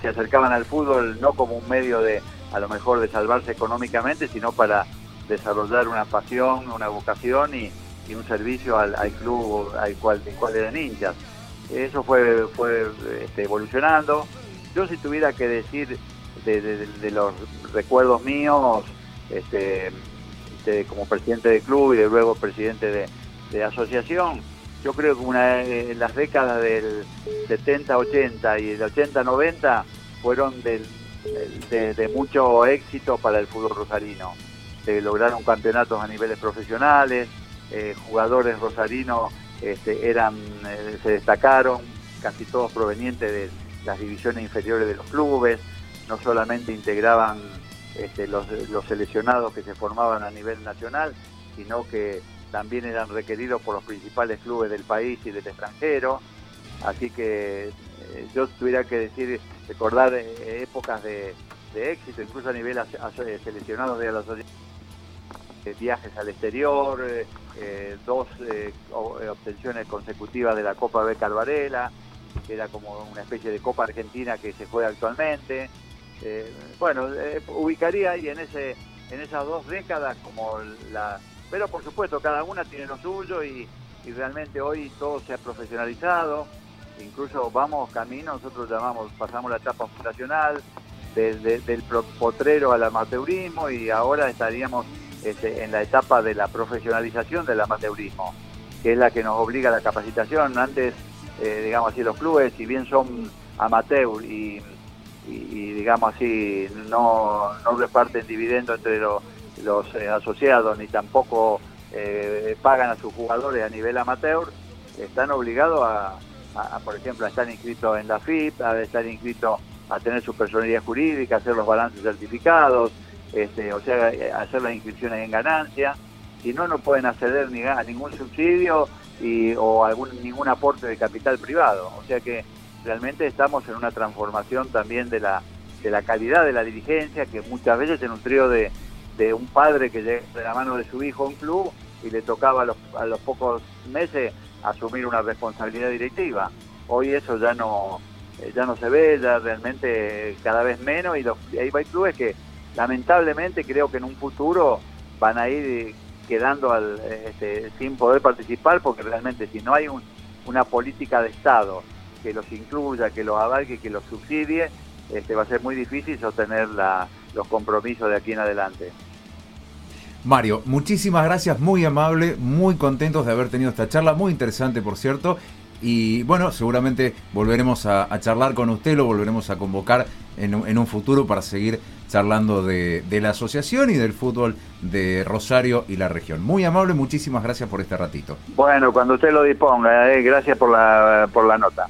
se 0.00 0.08
acercaban 0.08 0.52
al 0.52 0.64
fútbol 0.64 1.20
no 1.20 1.32
como 1.32 1.56
un 1.56 1.68
medio 1.68 2.00
de 2.00 2.22
a 2.52 2.60
lo 2.60 2.68
mejor 2.68 3.00
de 3.00 3.08
salvarse 3.08 3.52
económicamente, 3.52 4.28
sino 4.28 4.52
para 4.52 4.86
desarrollar 5.28 5.88
una 5.88 6.04
pasión, 6.04 6.70
una 6.70 6.88
vocación 6.88 7.54
y, 7.54 7.72
un 8.14 8.24
servicio 8.24 8.78
al, 8.78 8.94
club 9.18 9.74
al 9.76 9.94
cual, 9.96 10.22
del 10.22 10.36
cual 10.36 10.54
eran 10.54 10.76
hinchas. 10.76 11.16
Eso 11.72 12.04
fue, 12.04 12.46
fue 12.54 12.86
este, 13.20 13.42
evolucionando. 13.42 14.28
Yo 14.76 14.86
si 14.86 14.96
tuviera 14.96 15.32
que 15.32 15.48
decir 15.48 15.98
de, 16.44 17.10
los 17.10 17.34
recuerdos 17.72 18.22
míos, 18.22 18.84
este, 19.28 19.90
como 20.86 21.04
presidente 21.06 21.48
del 21.48 21.62
club 21.62 21.94
y 21.94 21.96
de 21.96 22.08
luego 22.08 22.36
presidente 22.36 22.92
de, 22.92 23.06
de 23.50 23.64
asociación, 23.64 24.40
yo 24.86 24.92
creo 24.92 25.18
que 25.18 25.24
una, 25.24 25.64
en 25.64 25.98
las 25.98 26.14
décadas 26.14 26.62
del 26.62 27.04
70-80 27.48 28.60
y 28.60 28.66
del 28.66 28.82
80-90 28.82 29.82
fueron 30.22 30.62
de, 30.62 30.80
mucho 32.14 32.64
éxito 32.66 33.18
para 33.18 33.40
el 33.40 33.48
fútbol 33.48 33.74
rosarino. 33.74 34.34
Se 34.84 35.00
lograron 35.00 35.42
campeonatos 35.42 36.00
a 36.00 36.06
niveles 36.06 36.38
profesionales, 36.38 37.26
eh, 37.72 37.96
jugadores 38.06 38.60
rosarinos 38.60 39.32
este, 39.60 40.08
eran, 40.08 40.36
eh, 40.64 40.98
se 41.02 41.10
destacaron, 41.10 41.80
casi 42.22 42.44
todos 42.44 42.70
provenientes 42.70 43.32
de 43.32 43.50
las 43.84 43.98
divisiones 43.98 44.44
inferiores 44.44 44.86
de 44.86 44.94
los 44.94 45.06
clubes, 45.06 45.58
no 46.08 46.16
solamente 46.16 46.70
integraban 46.70 47.40
este, 47.96 48.28
los, 48.28 48.48
los 48.70 48.84
seleccionados 48.84 49.52
que 49.52 49.64
se 49.64 49.74
formaban 49.74 50.22
a 50.22 50.30
nivel 50.30 50.62
nacional, 50.62 51.12
sino 51.56 51.84
que 51.88 52.22
también 52.50 52.84
eran 52.84 53.08
requeridos 53.08 53.60
por 53.62 53.74
los 53.74 53.84
principales 53.84 54.40
clubes 54.40 54.70
del 54.70 54.84
país 54.84 55.18
y 55.24 55.30
del 55.30 55.46
extranjero. 55.46 56.20
Así 56.84 57.10
que 57.10 57.68
eh, 57.68 58.28
yo 58.34 58.46
tuviera 58.48 58.84
que 58.84 58.98
decir, 58.98 59.40
recordar 59.68 60.14
eh, 60.14 60.62
épocas 60.62 61.02
de, 61.02 61.34
éxito, 61.74 62.22
incluso 62.22 62.48
a 62.48 62.52
nivel 62.54 62.78
eh, 62.78 63.38
seleccionado 63.44 63.98
de 63.98 64.10
la 64.10 64.22
viajes 65.78 66.16
al 66.16 66.28
exterior, 66.28 67.04
dos 68.06 68.28
obtenciones 68.92 69.86
consecutivas 69.88 70.56
de 70.56 70.62
la 70.62 70.74
Copa 70.76 71.02
B 71.02 71.16
Carvarela, 71.16 71.90
que 72.46 72.54
era 72.54 72.68
como 72.68 73.06
una 73.10 73.22
especie 73.22 73.50
de 73.50 73.58
Copa 73.58 73.82
Argentina 73.82 74.38
que 74.38 74.52
se 74.52 74.64
juega 74.66 74.88
actualmente. 74.88 75.68
bueno, 76.78 77.08
ubicaría 77.48 78.12
ahí 78.12 78.28
en, 78.28 78.38
ese, 78.38 78.76
en 79.10 79.20
esas 79.20 79.44
dos 79.44 79.66
décadas 79.66 80.16
como 80.18 80.60
la, 80.92 81.20
pero 81.50 81.68
por 81.68 81.82
supuesto, 81.82 82.20
cada 82.20 82.42
una 82.44 82.64
tiene 82.64 82.86
lo 82.86 82.96
suyo 82.98 83.42
y, 83.42 83.68
realmente 84.16 84.60
hoy 84.60 84.88
todo 85.00 85.18
se 85.18 85.34
ha 85.34 85.38
profesionalizado. 85.38 86.46
Incluso 87.00 87.50
vamos 87.50 87.90
camino, 87.90 88.34
nosotros 88.34 88.70
llamamos, 88.70 89.10
pasamos 89.18 89.50
la 89.50 89.56
etapa 89.56 89.88
fundacional, 89.88 90.62
del 91.16 91.82
potrero 92.18 92.72
al 92.72 92.84
amateurismo 92.84 93.70
y 93.70 93.90
ahora 93.90 94.28
estaríamos 94.28 94.86
este, 95.24 95.64
en 95.64 95.72
la 95.72 95.82
etapa 95.82 96.22
de 96.22 96.34
la 96.34 96.46
profesionalización 96.46 97.46
del 97.46 97.60
amateurismo, 97.60 98.34
que 98.82 98.92
es 98.92 98.98
la 98.98 99.10
que 99.10 99.24
nos 99.24 99.40
obliga 99.40 99.70
a 99.70 99.72
la 99.72 99.80
capacitación. 99.80 100.56
Antes, 100.58 100.94
eh, 101.40 101.62
digamos 101.64 101.92
así, 101.92 102.02
los 102.02 102.16
clubes, 102.16 102.52
si 102.56 102.66
bien 102.66 102.86
son 102.86 103.30
amateur 103.58 104.22
y, 104.24 104.62
digamos 105.26 106.14
así, 106.14 106.68
no, 106.88 107.50
no 107.64 107.76
reparten 107.76 108.26
dividendos 108.26 108.76
entre 108.76 108.98
los 108.98 109.22
los 109.62 109.94
eh, 109.94 110.08
asociados 110.08 110.78
ni 110.78 110.86
tampoco 110.86 111.60
eh, 111.92 112.56
pagan 112.60 112.90
a 112.90 112.96
sus 112.96 113.12
jugadores 113.14 113.64
a 113.64 113.68
nivel 113.68 113.96
amateur, 113.98 114.48
están 114.98 115.30
obligados 115.30 115.80
a, 115.82 116.18
por 116.84 116.96
ejemplo, 116.96 117.26
a 117.26 117.28
estar 117.28 117.48
inscritos 117.48 117.98
en 117.98 118.08
la 118.08 118.18
FIP, 118.18 118.60
a 118.60 118.80
estar 118.80 119.04
inscritos 119.06 119.60
a 119.88 120.00
tener 120.00 120.22
su 120.22 120.34
personalidad 120.34 120.82
jurídica, 120.82 121.36
hacer 121.36 121.54
los 121.54 121.66
balances 121.66 122.02
certificados, 122.02 122.92
este, 123.32 123.72
o 123.72 123.80
sea, 123.80 124.08
hacer 124.38 124.62
las 124.62 124.74
inscripciones 124.74 125.24
en 125.24 125.30
ganancia. 125.30 125.94
Si 126.42 126.52
no, 126.52 126.66
no 126.66 126.78
pueden 126.78 127.06
acceder 127.06 127.50
ni 127.50 127.62
a 127.62 127.82
ningún 127.82 128.12
subsidio 128.16 128.88
y, 129.20 129.54
o 129.54 129.84
algún, 129.84 130.08
ningún 130.22 130.48
aporte 130.48 130.86
de 130.86 130.96
capital 130.96 131.38
privado. 131.38 131.92
O 131.98 132.02
sea 132.04 132.20
que 132.20 132.44
realmente 132.84 133.26
estamos 133.26 133.66
en 133.68 133.76
una 133.76 133.90
transformación 133.90 134.68
también 134.68 135.08
de 135.08 135.20
la, 135.20 135.42
de 135.82 135.90
la 135.90 136.02
calidad 136.02 136.44
de 136.44 136.52
la 136.52 136.64
dirigencia, 136.64 137.26
que 137.26 137.42
muchas 137.42 137.78
veces 137.78 138.02
en 138.02 138.12
un 138.12 138.20
trío 138.20 138.48
de, 138.48 138.70
de 139.16 139.34
un 139.34 139.46
padre 139.46 139.90
que 139.90 140.02
llega 140.02 140.22
de 140.34 140.44
la 140.44 140.54
mano 140.54 140.76
de 140.76 140.84
su 140.84 141.02
hijo 141.02 141.24
a 141.24 141.28
un 141.28 141.34
club 141.34 141.72
y 142.02 142.10
le 142.10 142.22
tocaba 142.22 142.62
a 142.62 142.64
los, 142.66 142.76
a 142.98 143.06
los 143.06 143.18
pocos 143.20 143.62
meses 143.90 144.32
asumir 144.62 145.06
una 145.06 145.22
responsabilidad 145.22 145.90
directiva. 145.90 146.50
Hoy 146.88 147.10
eso 147.10 147.38
ya 147.38 147.54
no 147.54 148.00
eh, 148.40 148.52
ya 148.54 148.66
no 148.66 148.76
se 148.76 148.88
ve, 148.88 149.18
ya 149.20 149.38
realmente 149.38 150.36
cada 150.42 150.62
vez 150.62 150.78
menos 150.80 151.16
y, 151.16 151.22
los, 151.22 151.38
hay 151.58 151.70
clubes 151.84 152.14
que 152.14 152.34
lamentablemente 152.76 153.64
creo 153.64 153.90
que 153.90 153.96
en 153.96 154.04
un 154.04 154.14
futuro 154.16 154.80
van 155.18 155.38
a 155.38 155.48
ir 155.48 155.94
quedando 156.28 156.72
al, 156.72 157.00
este, 157.24 157.70
sin 157.78 157.96
poder 157.96 158.20
participar 158.20 158.82
porque 158.82 159.02
realmente 159.02 159.46
si 159.46 159.60
no 159.60 159.72
hay 159.72 159.86
una 160.44 160.64
política 160.64 161.22
de 161.22 161.30
Estado 161.30 161.82
que 162.22 162.34
los 162.34 162.50
incluya, 162.52 163.10
que 163.10 163.24
los 163.24 163.40
abarque, 163.40 163.78
que 163.78 163.88
los 163.88 164.04
subsidie, 164.04 164.68
este, 165.12 165.34
va 165.34 165.42
a 165.42 165.46
ser 165.46 165.62
muy 165.62 165.74
difícil 165.74 166.18
sostener 166.18 166.68
la, 166.68 167.08
los 167.34 167.46
compromisos 167.48 168.10
de 168.10 168.16
aquí 168.16 168.32
en 168.32 168.40
adelante. 168.40 168.92
Mario, 170.26 170.60
muchísimas 170.64 171.24
gracias, 171.24 171.60
muy 171.60 171.84
amable, 171.84 172.34
muy 172.36 172.74
contentos 172.74 173.24
de 173.24 173.30
haber 173.30 173.48
tenido 173.48 173.70
esta 173.70 173.88
charla, 173.88 174.12
muy 174.12 174.32
interesante 174.32 174.82
por 174.82 174.96
cierto. 174.96 175.38
Y 175.80 176.24
bueno, 176.24 176.50
seguramente 176.50 177.14
volveremos 177.32 177.86
a, 177.86 178.08
charlar 178.18 178.54
con 178.54 178.68
usted, 178.70 178.96
lo 178.96 179.04
volveremos 179.04 179.50
a 179.50 179.56
convocar 179.56 180.06
en, 180.36 180.54
un 180.54 180.86
futuro 180.88 181.28
para 181.28 181.42
seguir 181.42 181.78
charlando 182.08 182.64
de, 182.64 183.04
la 183.08 183.30
asociación 183.30 183.90
y 183.90 183.94
del 183.94 184.12
fútbol 184.12 184.56
de 184.82 185.22
Rosario 185.24 185.84
y 185.86 185.96
la 185.96 186.08
región. 186.08 186.42
Muy 186.42 186.64
amable, 186.64 186.94
muchísimas 186.94 187.44
gracias 187.44 187.68
por 187.68 187.80
este 187.80 187.96
ratito. 187.96 188.36
Bueno, 188.56 188.92
cuando 188.92 189.14
usted 189.14 189.30
lo 189.30 189.44
disponga, 189.44 190.12
eh, 190.12 190.22
gracias 190.22 190.58
por 190.58 190.72
la, 190.72 191.28
por 191.32 191.46
la 191.46 191.56
nota. 191.56 191.86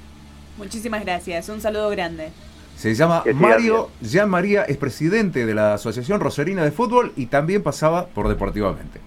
Muchísimas 0.58 1.02
gracias, 1.02 1.48
un 1.48 1.62
saludo 1.62 1.88
grande. 1.88 2.32
Se 2.76 2.94
llama 2.94 3.24
Mario 3.34 3.88
Jean 4.02 4.28
María, 4.28 4.62
es 4.64 4.76
presidente 4.76 5.46
de 5.46 5.54
la 5.54 5.74
Asociación 5.74 6.20
Rosarina 6.20 6.62
de 6.62 6.72
Fútbol 6.72 7.12
y 7.16 7.26
también 7.26 7.62
pasaba 7.62 8.06
por 8.06 8.28
Deportivamente. 8.28 9.00